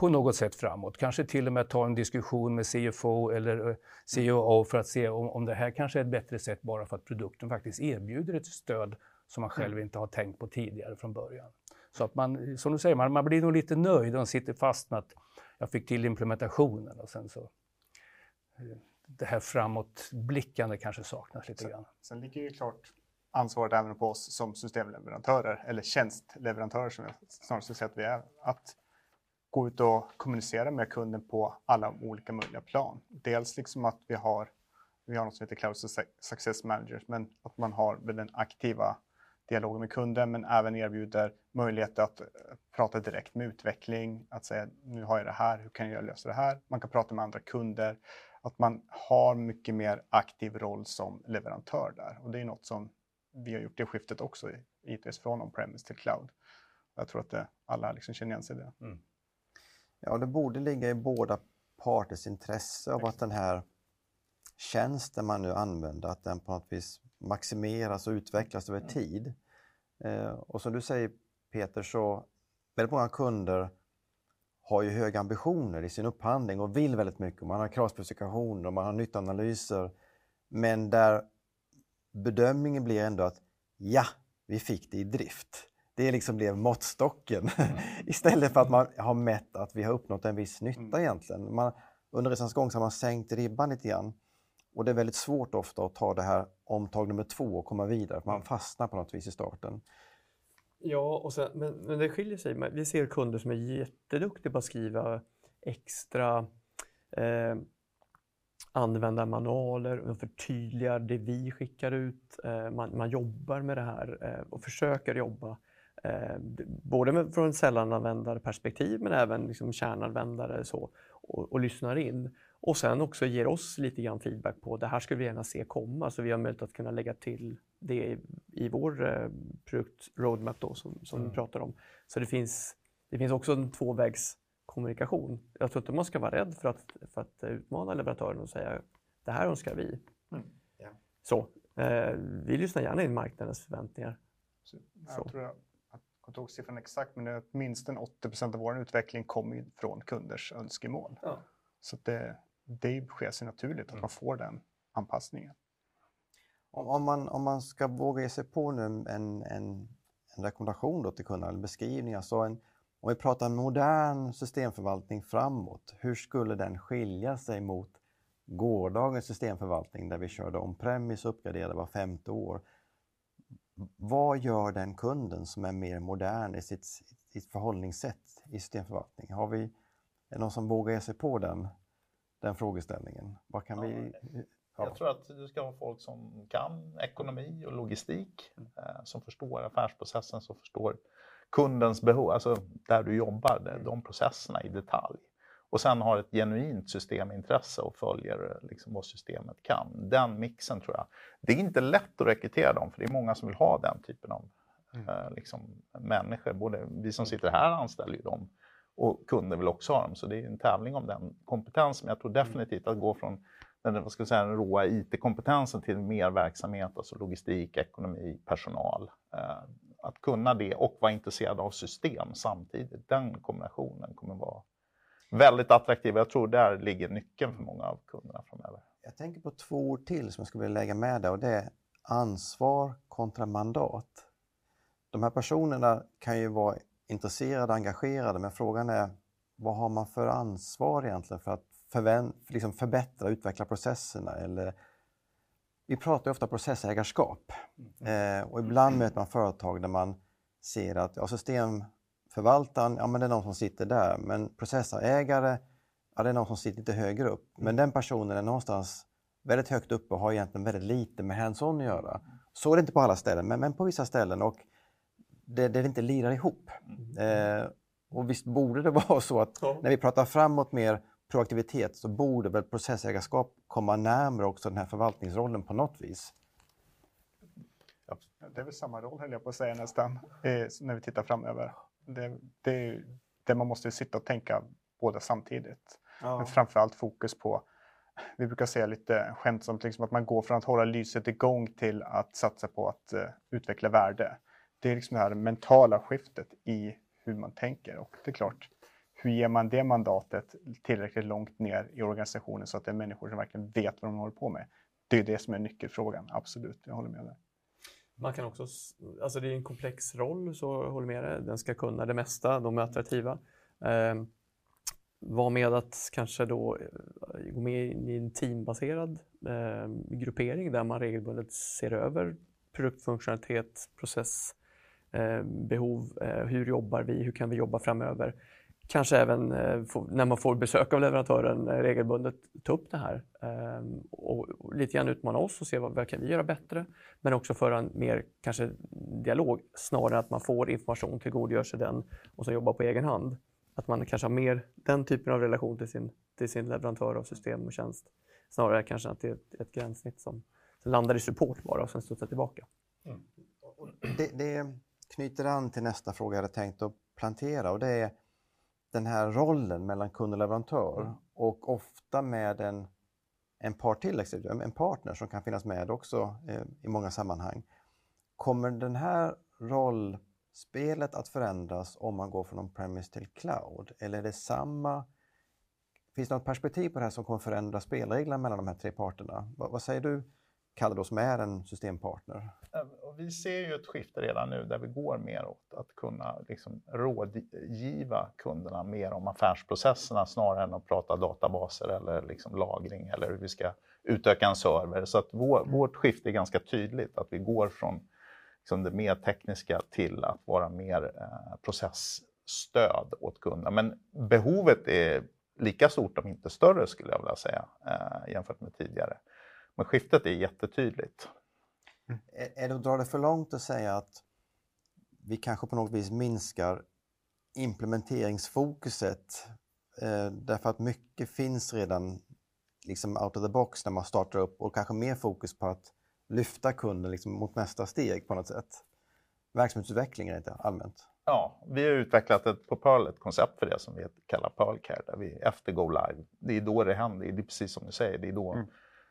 [0.00, 0.96] på något sätt framåt.
[0.96, 3.76] Kanske till och med ta en diskussion med CFO eller eh,
[4.14, 6.96] COO för att se om, om det här kanske är ett bättre sätt bara för
[6.96, 11.12] att produkten faktiskt erbjuder ett stöd som man själv inte har tänkt på tidigare från
[11.12, 11.52] början.
[11.96, 14.90] Så att man, som du säger, man, man blir nog lite nöjd och sitter fast
[14.90, 15.12] med att
[15.58, 21.84] jag fick till implementationen och sen så eh, det här framåtblickande kanske saknas lite grann.
[22.02, 22.92] Sen ligger ju klart
[23.30, 28.02] ansvaret även på oss som systemleverantörer eller tjänstleverantörer som jag snarare skulle säga att vi
[28.02, 28.22] är.
[28.42, 28.76] Att
[29.50, 33.00] gå ut och kommunicera med kunden på alla olika möjliga plan.
[33.08, 34.48] Dels liksom att vi har,
[35.06, 35.76] vi har något som heter Cloud
[36.20, 38.96] Success Managers, men att man har den aktiva
[39.48, 42.26] dialogen med kunden, men även erbjuder möjlighet att eh,
[42.76, 46.28] prata direkt med utveckling, att säga nu har jag det här, hur kan jag lösa
[46.28, 46.60] det här?
[46.68, 47.98] Man kan prata med andra kunder,
[48.42, 52.18] att man har mycket mer aktiv roll som leverantör där.
[52.22, 52.90] Och det är något som
[53.32, 56.30] vi har gjort det skiftet också i ITS från on-premise till cloud.
[56.94, 58.72] Jag tror att det, alla liksom känner igen sig i det.
[58.80, 58.98] Mm.
[60.00, 61.38] Ja, det borde ligga i båda
[61.84, 63.62] parters intresse av att den här
[64.56, 69.34] tjänsten man nu använder, att den på något vis maximeras och utvecklas över tid.
[70.04, 71.10] Eh, och som du säger
[71.52, 72.24] Peter, så
[72.76, 73.70] väldigt många kunder
[74.62, 77.42] har ju höga ambitioner i sin upphandling och vill väldigt mycket.
[77.42, 79.90] Man har kravspecifikationer och man har nyttanalyser.
[80.48, 81.22] Men där
[82.12, 83.40] bedömningen blir ändå att
[83.76, 84.04] ja,
[84.46, 85.69] vi fick det i drift.
[86.00, 87.78] Det liksom blev måttstocken mm.
[88.06, 91.00] istället för att man har mätt att vi har uppnått en viss nytta mm.
[91.00, 91.54] egentligen.
[91.54, 91.72] Man,
[92.12, 94.12] under resans gång så har man sänkt ribban lite grann.
[94.74, 97.86] Och det är väldigt svårt ofta att ta det här omtag nummer två och komma
[97.86, 98.22] vidare.
[98.24, 99.80] Man fastnar på något vis i starten.
[100.78, 102.70] Ja, och sen, men, men det skiljer sig.
[102.72, 105.20] Vi ser kunder som är jätteduktiga på att skriva
[105.66, 106.38] extra
[107.16, 107.56] eh,
[108.72, 112.38] användarmanualer, de förtydligar det vi skickar ut.
[112.44, 115.58] Eh, man, man, jobbar med det här eh, och försöker jobba
[116.82, 122.34] både med, från sällananvändarperspektiv men även liksom kärnanvändare så, och, och lyssnar in.
[122.60, 125.64] Och sen också ger oss lite grann feedback på det här skulle vi gärna se
[125.64, 128.18] komma så vi har möjlighet att kunna lägga till det i,
[128.52, 129.28] i vår eh,
[129.64, 131.30] produkt roadmap då som, som mm.
[131.30, 131.74] vi pratar om.
[132.06, 132.76] Så det finns,
[133.10, 135.40] det finns också en tvåvägskommunikation.
[135.58, 138.82] Jag tror inte man ska vara rädd för att, för att utmana leverantören och säga
[139.24, 140.00] det här önskar vi.
[140.32, 140.44] Mm.
[140.78, 140.94] Yeah.
[141.22, 142.14] Så, eh,
[142.46, 144.18] vi lyssnar gärna in marknadens förväntningar.
[144.62, 145.24] Så, jag så.
[145.24, 145.54] tror jag
[146.30, 151.18] kommer inte ihåg siffran exakt, men åtminstone 80% av vår utveckling kommer från kunders önskemål.
[151.22, 151.38] Ja.
[151.80, 154.00] Så det, det sker sig naturligt att mm.
[154.00, 154.60] man får den
[154.92, 155.54] anpassningen.
[156.70, 159.88] Om man, om man ska våga ge sig på nu en, en, en
[160.36, 162.60] rekommendation då till kunderna, eller beskrivning, alltså en,
[163.00, 167.90] om vi pratar modern systemförvaltning framåt, hur skulle den skilja sig mot
[168.46, 172.60] gårdagens systemförvaltning där vi körde on-premise och uppgraderade var femte år?
[173.96, 176.84] Vad gör den kunden som är mer modern i sitt,
[177.32, 179.32] sitt förhållningssätt i systemförvaltning?
[179.32, 179.70] Har vi,
[180.30, 181.68] är någon som vågar ge sig på den,
[182.40, 183.36] den frågeställningen?
[183.46, 184.12] Vad kan ja, vi
[184.80, 184.86] Ja.
[184.86, 188.70] Jag tror att du ska ha folk som kan ekonomi och logistik, mm.
[188.76, 190.96] eh, som förstår affärsprocessen, som förstår
[191.50, 192.56] kundens behov, alltså
[192.88, 195.18] där du jobbar, där, de processerna i detalj.
[195.70, 200.08] Och sen har ett genuint systemintresse och följer liksom vad systemet kan.
[200.10, 201.06] Den mixen tror jag.
[201.40, 204.02] Det är inte lätt att rekrytera dem, för det är många som vill ha den
[204.02, 204.48] typen av
[204.94, 205.08] mm.
[205.08, 206.52] eh, liksom, människor.
[206.52, 208.50] Både vi som sitter här anställer ju dem
[208.96, 210.14] och kunder vill också ha dem.
[210.14, 212.06] Så det är en tävling om den kompetensen.
[212.06, 213.44] Men jag tror definitivt att gå från
[213.82, 219.10] den, vad ska jag säga, den råa IT-kompetensen till mer verksamhet, alltså logistik, ekonomi, personal.
[219.36, 219.62] Eh,
[220.02, 224.62] att kunna det och vara intresserad av system samtidigt, den kombinationen kommer vara
[225.30, 226.16] väldigt attraktiv.
[226.16, 228.80] Jag tror där ligger nyckeln för många av kunderna framöver.
[229.02, 231.48] Jag tänker på två ord till som jag skulle vilja lägga med där och det
[231.48, 231.70] är
[232.02, 234.08] ansvar kontra mandat.
[235.10, 236.76] De här personerna kan ju vara
[237.08, 239.10] intresserade och engagerade men frågan är
[239.56, 241.64] vad har man för ansvar egentligen för att
[242.48, 244.36] liksom förbättra och utveckla processerna.
[244.36, 244.74] Eller,
[245.86, 247.52] vi pratar ofta processägarskap
[248.00, 248.42] mm.
[248.42, 250.20] eh, och ibland möter man företag där man
[250.64, 251.26] ser att ja,
[252.30, 255.58] systemförvaltaren, ja, men det är någon som sitter där, men processägare,
[256.16, 257.44] ja, det är någon som sitter lite högre upp.
[257.58, 259.06] Men den personen är någonstans
[259.44, 262.20] väldigt högt uppe och har egentligen väldigt lite med hands-on att göra.
[262.52, 264.42] Så är det inte på alla ställen, men, men på vissa ställen.
[264.42, 264.56] och
[265.46, 266.70] det, det inte lirar ihop.
[267.18, 267.70] Eh,
[268.10, 269.78] och visst borde det vara så att ja.
[269.82, 274.86] när vi pratar framåt mer proaktivitet så borde väl processägarskap komma närmare också den här
[274.86, 276.34] förvaltningsrollen på något vis.
[278.06, 278.16] Ja,
[278.54, 281.22] det är väl samma roll höll jag på att säga nästan, eh, när vi tittar
[281.22, 281.72] framöver.
[282.06, 283.02] Det, det,
[283.44, 284.62] det man måste sitta och tänka
[285.00, 285.98] båda samtidigt.
[286.20, 286.36] Ja.
[286.36, 287.62] Men framförallt fokus på,
[288.36, 292.02] vi brukar säga lite skämtsamt, liksom att man går från att hålla lyset igång till
[292.02, 294.36] att satsa på att uh, utveckla värde.
[294.80, 298.68] Det är liksom det här mentala skiftet i hur man tänker och det är klart,
[299.14, 303.28] hur ger man det mandatet tillräckligt långt ner i organisationen så att det är människor
[303.28, 304.66] som verkligen vet vad de håller på med?
[305.08, 306.82] Det är det som är nyckelfrågan, absolut.
[306.84, 307.36] Jag håller med dig.
[308.20, 308.66] Man kan också,
[309.22, 311.42] alltså det är en komplex roll, så jag håller med dig.
[311.42, 313.38] Den ska kunna det mesta, de är attraktiva.
[313.84, 314.14] Eh,
[315.18, 316.86] var med att kanske då eh,
[317.52, 322.36] gå med i en teambaserad eh, gruppering där man regelbundet ser över
[322.72, 328.34] produktfunktionalitet, processbehov, ehm, eh, eh, hur jobbar vi, hur kan vi jobba framöver?
[328.90, 333.22] Kanske även eh, när man får besök av leverantören eh, regelbundet ta upp det här
[333.42, 336.86] ehm, och lite grann utmana oss och se vad, vad kan vi göra bättre.
[337.20, 338.70] Men också föra en mer kanske
[339.24, 342.04] dialog snarare än att man får information, tillgodogör sig den
[342.36, 343.36] och så jobbar på egen hand.
[343.74, 347.22] Att man kanske har mer den typen av relation till sin, till sin leverantör av
[347.22, 348.06] system och tjänst.
[348.50, 350.42] Snarare kanske att det är ett, ett gränssnitt som,
[350.82, 352.66] som landar i support bara och sen studsar tillbaka.
[353.06, 353.20] Mm.
[354.16, 354.78] Det, det
[355.14, 358.10] knyter an till nästa fråga jag hade tänkt att plantera och det är
[358.92, 361.14] den här rollen mellan kund och leverantör mm.
[361.34, 362.86] och ofta med en,
[363.58, 364.22] en part till,
[364.62, 367.62] en partner som kan finnas med också eh, i många sammanhang.
[368.36, 370.18] Kommer den här roll
[370.52, 373.92] spelet att förändras om man går från on-premise till cloud?
[373.98, 375.04] Eller är det samma?
[376.14, 378.92] Finns det något perspektiv på det här som kommer förändra spelreglerna mellan de här tre
[378.92, 379.52] parterna?
[379.56, 380.22] Vad, vad säger du,
[380.80, 382.50] Kalle, då, som är en systempartner?
[383.16, 386.82] Vi ser ju ett skifte redan nu där vi går mer åt att kunna liksom
[386.86, 393.36] rådgiva kunderna mer om affärsprocesserna snarare än att prata databaser eller liksom lagring eller hur
[393.36, 395.04] vi ska utöka en server.
[395.04, 398.08] Så att vår, vårt skifte är ganska tydligt, att vi går från
[398.60, 403.70] liksom det mer tekniska till att vara mer eh, processstöd åt kunderna.
[403.70, 405.22] Men behovet är
[405.58, 409.16] lika stort, om inte större, skulle jag vilja säga, eh, jämfört med tidigare.
[409.80, 411.28] Men skiftet är jättetydligt.
[412.08, 412.20] Mm.
[412.56, 414.12] Är det att dra det för långt att säga att
[415.28, 416.82] vi kanske på något vis minskar
[417.56, 419.48] implementeringsfokuset
[420.02, 422.22] eh, därför att mycket finns redan
[422.86, 425.92] liksom out of the box när man startar upp och kanske mer fokus på att
[426.28, 428.68] lyfta kunden liksom mot nästa steg på något sätt.
[429.54, 431.06] Verksamhetsutveckling är det allmänt.
[431.24, 434.78] Ja, vi har utvecklat ett, på Pearl ett koncept för det som vi kallar Pearl
[434.82, 437.86] Care, där vi efter Go Live, det är då det händer, det är precis som
[437.86, 438.66] du säger, det är då mm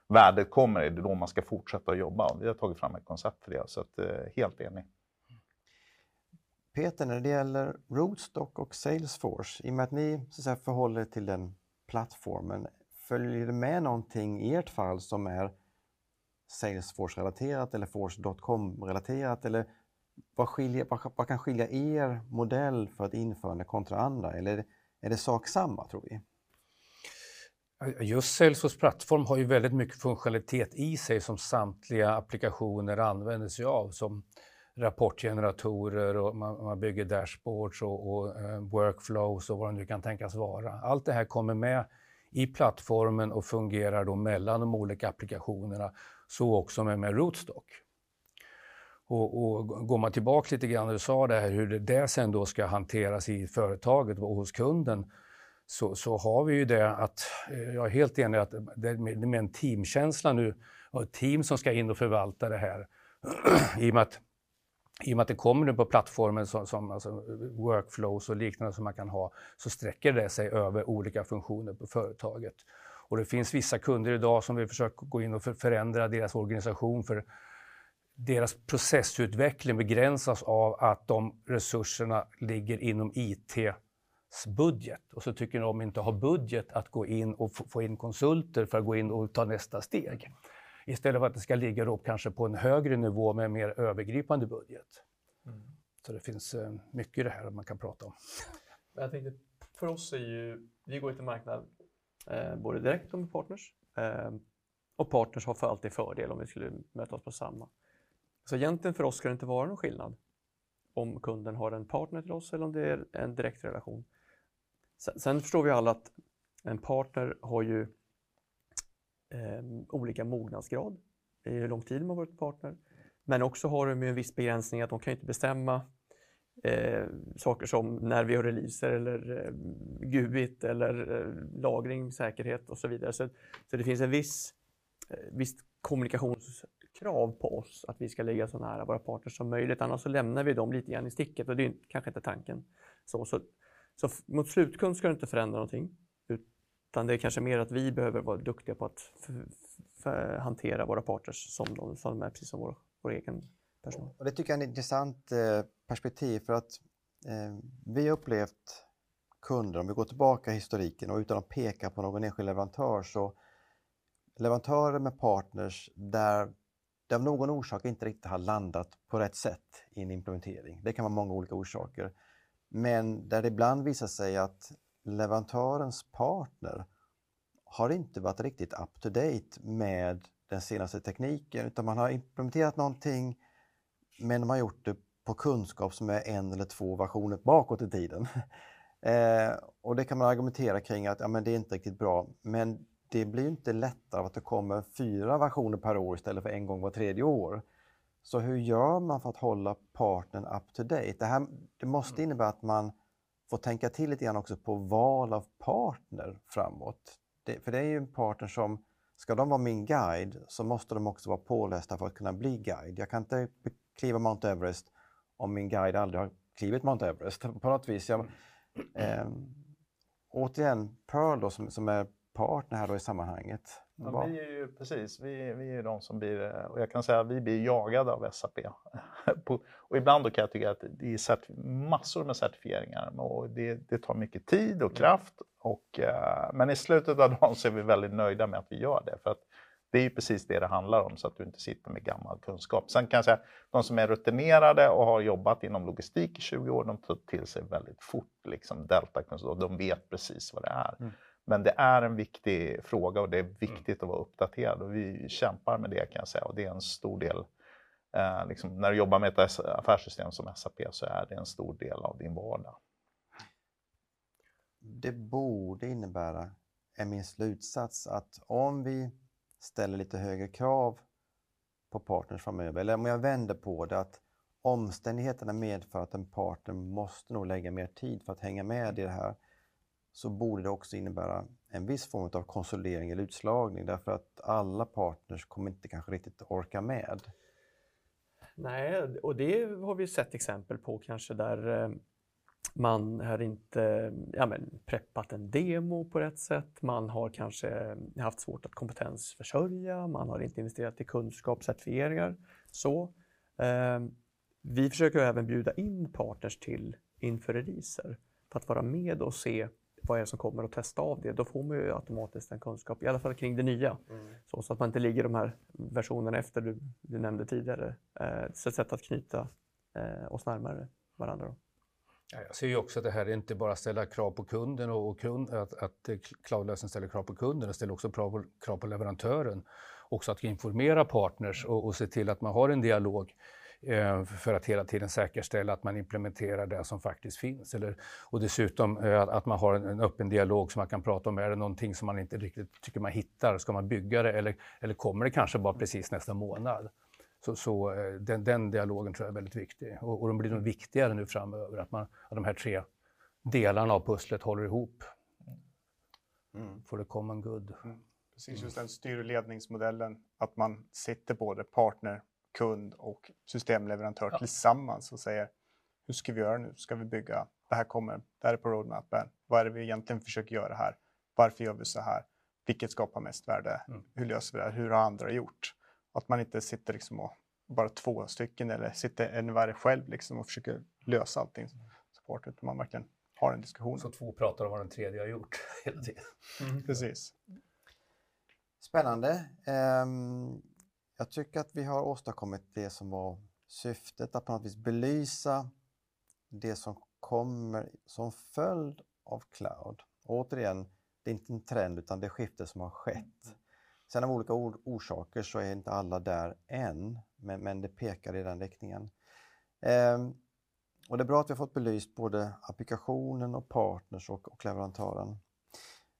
[0.10, 2.38] värdet kommer, det är då man ska fortsätta att jobba.
[2.40, 4.86] Vi har tagit fram ett koncept för det, så att, eh, helt enig.
[6.76, 10.56] Peter, när det gäller Rootstock och Salesforce, i och med att ni så att säga,
[10.56, 11.56] förhåller er till den
[11.88, 12.68] plattformen,
[13.08, 15.52] följer det med någonting i ert fall som är
[16.48, 19.46] Salesforce-relaterat eller Force.com-relaterat?
[19.46, 19.66] Eller
[20.36, 24.34] vad, skiljer, vad, vad, kan skilja er modell för ett införande kontra andra?
[24.34, 24.66] Eller
[25.02, 26.22] är det sak samma, tror vi?
[28.00, 33.66] Just Salesforce plattform har ju väldigt mycket funktionalitet i sig som samtliga applikationer använder sig
[33.66, 33.90] av.
[33.90, 34.24] Som
[34.78, 40.02] rapportgeneratorer och man, man bygger dashboards och, och eh, workflows och vad det nu kan
[40.02, 40.72] tänkas vara.
[40.72, 41.86] Allt det här kommer med
[42.32, 45.92] i plattformen och fungerar då mellan de olika applikationerna.
[46.28, 47.66] Så också med, med Rootstock.
[49.08, 52.32] Och, och går man tillbaka lite grann, du sa det här hur det, det sen
[52.32, 55.12] då ska hanteras i företaget och hos kunden,
[55.72, 57.20] så, så har vi ju det att,
[57.52, 60.56] eh, jag är helt enig att det med, med en teamkänsla nu,
[60.92, 62.88] och ett team som ska in och förvalta det här,
[63.80, 64.20] i och med att
[65.04, 67.24] i och med att det kommer nu på plattformen som, som alltså
[67.58, 71.88] workflows och liknande som man kan ha, så sträcker det sig över olika funktioner på
[71.88, 72.56] företaget.
[73.10, 77.04] Och det finns vissa kunder idag som vill försöka gå in och förändra deras organisation
[77.04, 77.26] för
[78.16, 83.58] deras processutveckling begränsas av att de resurserna ligger inom it
[84.48, 85.14] budget.
[85.14, 88.78] Och så tycker de inte ha budget att gå in och få in konsulter för
[88.78, 90.32] att gå in och ta nästa steg.
[90.88, 93.80] Istället för att det ska ligga då kanske på en högre nivå med en mer
[93.80, 95.04] övergripande budget.
[95.46, 95.62] Mm.
[96.06, 98.14] Så det finns eh, mycket i det här man kan prata om.
[98.94, 99.34] Jag tänkte,
[99.80, 101.70] för oss är ju, vi går till marknad
[102.28, 103.74] eh, både direkt och med partners.
[103.98, 104.32] Eh,
[104.96, 107.70] och partners har för alltid fördel om vi skulle möta oss på samma.
[108.50, 110.16] Så egentligen för oss ska det inte vara någon skillnad
[110.94, 114.06] om kunden har en partner till oss eller om det är en direkt relation.
[115.00, 116.12] Sen, sen förstår vi alla att
[116.64, 117.82] en partner har ju
[119.30, 120.98] eh, olika mognadsgrad
[121.46, 122.78] i hur lång tid man varit partner.
[123.24, 125.82] Men också har de ju en viss begränsning att de kan inte bestämma
[126.64, 127.08] eh,
[127.38, 129.52] saker som när vi har releaser eller eh,
[130.10, 133.14] GUIT eller eh, lagring, säkerhet och så vidare.
[133.14, 133.30] Så,
[133.72, 134.54] så det finns en viss,
[135.10, 139.82] eh, visst kommunikationskrav på oss att vi ska ligga så nära våra partners som möjligt.
[139.82, 142.66] Annars så lämnar vi dem lite grann i sticket och det är kanske inte tanken.
[143.06, 143.40] Så, så,
[144.00, 145.98] så mot slutkund ska det inte förändra någonting.
[146.28, 149.12] Utan det är kanske mer att vi behöver vara duktiga på att
[150.40, 153.50] hantera våra partners som de, som de är, precis som vår, vår egen
[153.84, 154.16] personal.
[154.18, 156.72] Och det tycker jag är ett intressant eh, perspektiv för att
[157.28, 158.86] eh, vi har upplevt
[159.42, 163.04] kunder, om vi går tillbaka i historiken och utan att peka på någon enskild leverantör,
[163.04, 163.34] så
[164.40, 166.54] leverantörer med partners där
[167.08, 170.84] det av någon orsak inte riktigt har landat på rätt sätt i en implementering.
[170.84, 172.14] Det kan vara många olika orsaker.
[172.70, 174.72] Men där det ibland visar sig att
[175.04, 176.86] leverantörens partner
[177.64, 182.78] har inte varit riktigt up to date med den senaste tekniken utan man har implementerat
[182.78, 183.38] någonting
[184.20, 184.96] men man har gjort det
[185.26, 188.28] på kunskap som är en eller två versioner bakåt i tiden.
[189.02, 189.52] eh,
[189.82, 192.86] och det kan man argumentera kring att ja, men det är inte riktigt bra men
[193.10, 196.66] det blir inte lättare av att det kommer fyra versioner per år istället för en
[196.66, 197.62] gång var tredje år.
[198.22, 201.16] Så hur gör man för att hålla partnern up to date?
[201.20, 201.48] Det, här,
[201.80, 202.92] det måste innebära att man
[203.50, 207.18] får tänka till lite grann också på val av partner framåt.
[207.44, 208.86] Det, för det är ju en partner som,
[209.18, 212.58] ska de vara min guide så måste de också vara pålästa för att kunna bli
[212.58, 213.00] guide.
[213.00, 213.48] Jag kan inte
[214.00, 214.92] kliva Mount Everest
[215.38, 218.10] om min guide aldrig har klivit Mount Everest på något vis.
[218.10, 218.26] Jag,
[218.96, 219.28] eh,
[220.30, 223.62] återigen, Pearl då, som, som är partner här då i sammanhanget.
[224.04, 227.20] Ja, vi är ju precis, vi, vi är de som blir, och jag kan säga
[227.20, 228.60] att vi blir jagade av SAP.
[229.90, 233.98] och ibland då kan jag tycka att det är massor med certifieringar och det, det
[233.98, 235.34] tar mycket tid och kraft.
[235.60, 238.80] Och, uh, men i slutet av dagen så är vi väldigt nöjda med att vi
[238.80, 239.18] gör det.
[239.24, 239.40] För att
[239.92, 242.40] det är ju precis det det handlar om, så att du inte sitter med gammal
[242.40, 242.92] kunskap.
[242.92, 243.40] Sen kan jag säga,
[243.72, 247.48] de som är rutinerade och har jobbat inom logistik i 20 år, de tar till
[247.48, 249.60] sig väldigt fort liksom deltakunskap.
[249.60, 250.96] De vet precis vad det är.
[251.00, 251.12] Mm.
[251.46, 253.56] Men det är en viktig fråga och det är mm.
[253.60, 256.72] viktigt att vara uppdaterad och vi kämpar med det kan jag säga och det är
[256.72, 257.44] en stor del.
[258.14, 261.74] Eh, liksom, när du jobbar med ett affärssystem som SAP så är det en stor
[261.74, 262.76] del av din vardag.
[264.80, 266.52] Det borde innebära,
[266.98, 269.12] är min slutsats, att om vi
[269.60, 271.00] ställer lite högre krav
[271.92, 274.20] på partners framöver, eller om jag vänder på det, att
[274.62, 279.02] omständigheterna medför att en partner måste nog lägga mer tid för att hänga med i
[279.02, 279.36] det här
[280.20, 284.86] så borde det också innebära en viss form av konsolidering eller utslagning därför att alla
[284.86, 287.22] partners kommer inte kanske riktigt orka med.
[288.56, 291.90] Nej, och det har vi sett exempel på kanske där eh,
[292.74, 296.82] man har inte ja, men, preppat en demo på rätt sätt.
[296.82, 300.08] Man har kanske haft svårt att kompetensförsörja.
[300.08, 302.36] Man har inte investerat i kunskap, certifieringar.
[302.72, 303.14] Så,
[303.58, 304.00] eh,
[304.62, 308.18] vi försöker även bjuda in partners till inför releaser
[308.52, 309.68] för att vara med och se
[310.02, 311.32] vad är det som kommer att testa av det.
[311.32, 313.98] Då får man ju automatiskt en kunskap, i alla fall kring det nya.
[314.10, 314.36] Mm.
[314.46, 317.96] Så, så, att man inte ligger de här versionerna efter du, du nämnde tidigare.
[318.20, 319.48] Eh, så ett sätt att knyta
[319.96, 320.88] eh, oss närmare
[321.18, 321.48] varandra.
[321.48, 321.56] Då.
[322.32, 324.90] Jag ser ju också att det här är inte bara att ställa krav på kunden
[324.90, 326.10] och kund, att, att
[326.44, 329.64] cloudlösningen ställer krav på kunden, det ställer också krav på, krav på leverantören.
[330.10, 333.34] Också att informera partners och, och se till att man har en dialog
[334.26, 337.74] för att hela tiden säkerställa att man implementerar det som faktiskt finns.
[337.74, 337.96] Eller,
[338.30, 341.38] och dessutom eh, att man har en, en, öppen dialog som man kan prata om.
[341.38, 343.58] Är det någonting som man inte riktigt tycker man hittar?
[343.58, 346.90] Ska man bygga det eller, eller kommer det kanske bara precis nästa månad?
[347.46, 349.98] Så, så eh, den, den, dialogen tror jag är väldigt viktig.
[350.02, 352.82] Och, och de blir nog viktigare nu framöver, att, man, att de här tre
[353.44, 355.04] delarna av pusslet håller ihop.
[356.56, 356.82] Mm.
[356.84, 357.74] For the common good.
[357.84, 358.00] Mm.
[358.34, 362.22] Precis, just den styr och ledningsmodellen, att man sitter både partner,
[362.60, 364.38] kund och systemleverantör ja.
[364.38, 365.50] tillsammans och säger
[366.08, 366.74] hur ska vi göra nu?
[366.76, 367.48] Ska vi bygga?
[367.70, 369.30] Det här kommer, det här är på roadmappen.
[369.48, 370.98] Vad är det vi egentligen försöker göra här?
[371.36, 372.26] Varför gör vi så här?
[372.66, 373.82] Vilket skapar mest värde?
[373.88, 374.04] Mm.
[374.16, 374.78] Hur löser vi det här?
[374.78, 375.76] Hur har andra gjort?
[376.12, 377.38] Att man inte sitter liksom och
[377.68, 381.68] bara två stycken eller sitter en varje själv liksom och försöker lösa allting.
[382.12, 383.06] Support, utan man verkligen
[383.36, 384.00] har en diskussion.
[384.00, 386.24] Så två pratar om vad den tredje har gjort hela tiden.
[386.62, 386.84] Mm.
[386.84, 387.34] Precis.
[388.80, 389.50] Spännande.
[390.04, 390.62] Um,
[391.20, 395.70] jag tycker att vi har åstadkommit det som var syftet, att på något vis belysa
[396.50, 400.02] det som kommer som följd av cloud.
[400.26, 400.90] Och återigen,
[401.24, 403.56] det är inte en trend utan det är skifte som har skett.
[404.12, 408.44] Sen av olika orsaker så är inte alla där än, men, men det pekar i
[408.44, 409.12] den riktningen.
[409.82, 410.34] Ehm,
[411.10, 414.66] och det är bra att vi har fått belyst både applikationen och partners och, och
[414.66, 415.40] leverantören.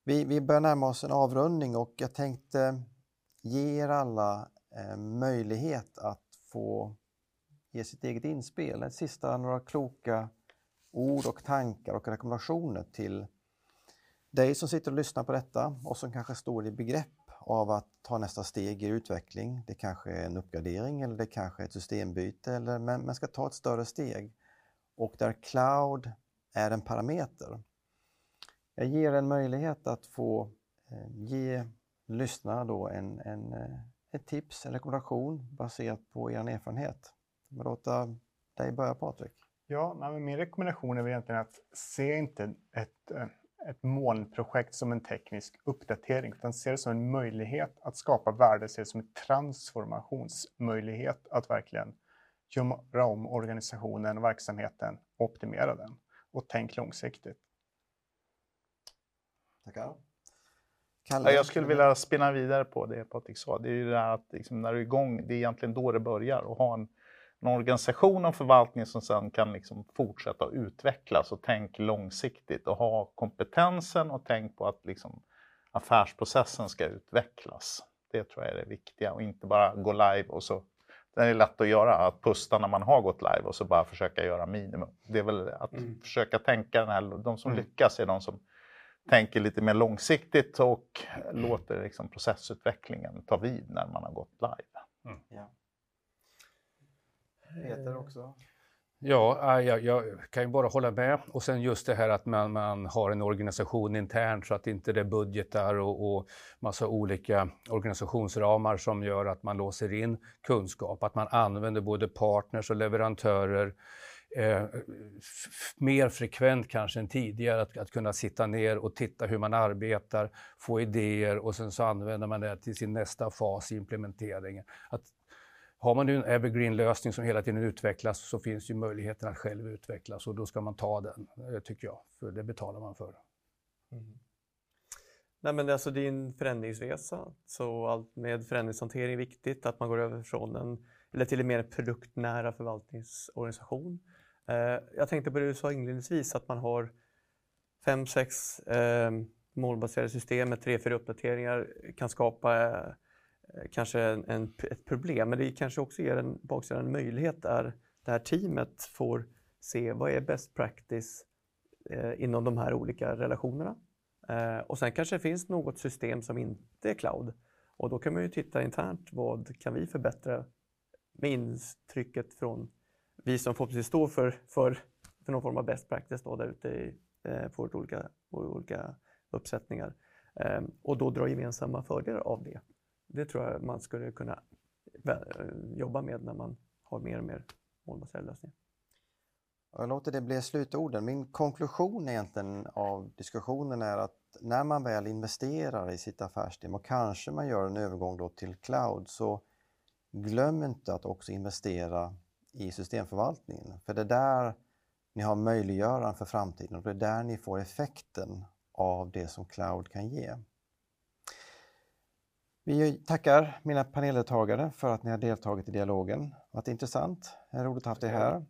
[0.04, 2.84] Vi, vi börjar närma oss en avrundning och jag tänkte
[3.42, 6.96] ge er alla Eh, möjlighet att få
[7.72, 8.84] ge sitt eget inspel.
[8.84, 10.30] Ett sista, några kloka
[10.92, 13.28] ord och tankar och rekommendationer till
[14.32, 17.08] dig som sitter och lyssnar på detta och som kanske står i begrepp
[17.40, 19.64] av att ta nästa steg i utveckling.
[19.68, 23.28] Det kanske är en uppgradering eller det kanske är ett systembyte, eller, men man ska
[23.28, 24.34] ta ett större steg.
[24.96, 26.12] Och där cloud
[26.54, 27.64] är en parameter.
[28.76, 30.52] Jag ger en möjlighet att få
[30.92, 31.64] eh, ge
[32.06, 33.80] lyssnarna då en, en, eh,
[34.12, 37.14] ett tips, en rekommendation baserat på er erfarenhet.
[37.50, 38.16] Jag låta
[38.58, 39.34] dig börja Patrik.
[39.68, 43.28] Ja, nej, min rekommendation är egentligen att se inte ett, eh,
[43.70, 48.70] ett molnprojekt som en teknisk uppdatering, utan se det som en möjlighet att skapa värde,
[48.70, 51.96] se det som en transformationsmöjlighet att verkligen
[52.56, 56.00] göra om organisationen och verksamheten och optimera den.
[56.32, 57.38] Och tänk långsiktigt.
[59.66, 60.09] Tackar.
[61.10, 63.58] Kalle, jag skulle vilja spinna vidare på det Patrik sa.
[63.58, 65.92] Det är ju det här att liksom, när du är igång, det är egentligen då
[65.92, 66.42] det börjar.
[66.42, 66.88] Och ha en
[67.42, 72.78] en organisation och förvaltning som sedan kan liksom fortsätta att utvecklas och tänk långsiktigt och
[72.78, 75.24] ha kompetensen och tänk på att liksom
[75.72, 77.84] affärsprocessen ska utvecklas.
[78.12, 80.64] Det tror jag är det viktiga och inte bara gå live och så
[81.16, 83.86] det är lätt att göra, att pusta när man har gått live och så bara
[83.86, 84.90] försöka göra minimum.
[85.08, 86.02] Det är väl att mm.
[86.02, 87.64] försöka tänka, den här, de som mm.
[87.64, 88.40] lyckas är de som
[89.10, 94.80] tänker lite mer långsiktigt och låter liksom processutvecklingen ta vid när man har gått live.
[95.06, 95.20] Mm.
[95.30, 95.52] Ja.
[97.64, 98.36] Peter också?
[99.02, 101.20] Ja, jag, jag, kan ju bara hålla med.
[101.28, 104.94] Och sen just det här att man, man har en organisation internt så att inte
[104.94, 106.28] det är budgetar och, och
[106.60, 111.04] massa olika organisationsramar som gör att man låser in kunskap.
[111.04, 113.74] Att man använder både partners och leverantörer
[114.38, 114.66] eh,
[115.78, 117.62] mer frekvent kanske än tidigare.
[117.62, 121.84] Att, att kunna sitta ner och titta hur man arbetar, få idéer och sen så
[121.84, 124.66] använder man det till sin nästa fas i implementeringen.
[124.90, 125.02] Att
[125.82, 129.68] har man nu en evergreen-lösning som hela tiden utvecklas så finns ju möjligheten att själv
[129.68, 133.16] utvecklas och då ska man ta den, eh, tycker jag, för det betalar man för.
[133.92, 134.20] Mm.
[135.42, 139.90] Nej, men alltså det är en förändringsresa, så allt med förändringshantering är viktigt, att man
[139.90, 144.00] går över från en, eller till en mer produktnära förvaltningsorganisation.
[144.50, 146.92] Eh, jag tänkte på det du sa inledningsvis, att man har
[147.86, 149.12] fem, sex eh,
[149.54, 152.94] målbaserade system med tre, fyra uppdateringar kan skapa eh,
[153.72, 157.74] kanske en, ett problem, men det kanske också ger en baksidan en möjlighet där
[158.06, 159.26] det här teamet får
[159.60, 161.26] se vad är best practice
[162.18, 163.76] inom de här olika relationerna.
[164.68, 167.34] Och sen kanske det finns något system som inte är cloud
[167.78, 170.46] och då kan man ju titta internt vad kan vi förbättra
[171.14, 172.72] med intrycket från
[173.24, 174.84] vi som förhoppningsvis står för, för,
[175.26, 178.96] för någon form av best practice då, där ute i eh, på olika, olika
[179.30, 179.96] uppsättningar
[180.36, 182.62] eh, och då dra gemensamma fördelar av det.
[183.08, 184.44] Det tror jag man skulle kunna
[185.08, 185.18] eh,
[185.76, 187.46] jobba med när man har mer och mer
[187.88, 188.56] målbaserade lösningar.
[189.72, 191.06] Jag låter det bli slutorden.
[191.06, 196.86] Min konklusion egentligen av diskussionen är att när man väl investerar i sitt affärsteam och
[196.86, 199.42] kanske man gör en övergång då till cloud så
[200.12, 202.16] glöm inte att också investera
[202.52, 203.80] i systemförvaltningen.
[203.86, 204.54] För det är där
[205.16, 209.46] ni har möjliggöraren för framtiden och det är där ni får effekten av det som
[209.46, 210.36] cloud kan ge.
[212.64, 216.20] Vi tackar mina paneldeltagare för att ni har deltagit i dialogen.
[216.20, 217.30] Det har varit intressant.
[217.52, 218.46] Det är roligt att ha haft er här.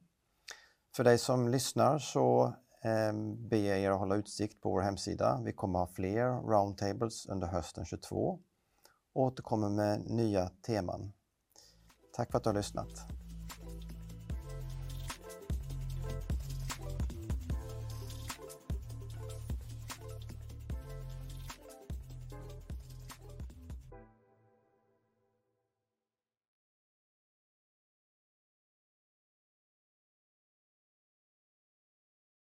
[0.95, 5.41] För dig som lyssnar så ehm, ber jag er att hålla utsikt på vår hemsida.
[5.45, 8.39] Vi kommer ha fler roundtables under hösten 22
[9.13, 11.11] och återkommer med nya teman.
[12.13, 13.18] Tack för att du har lyssnat.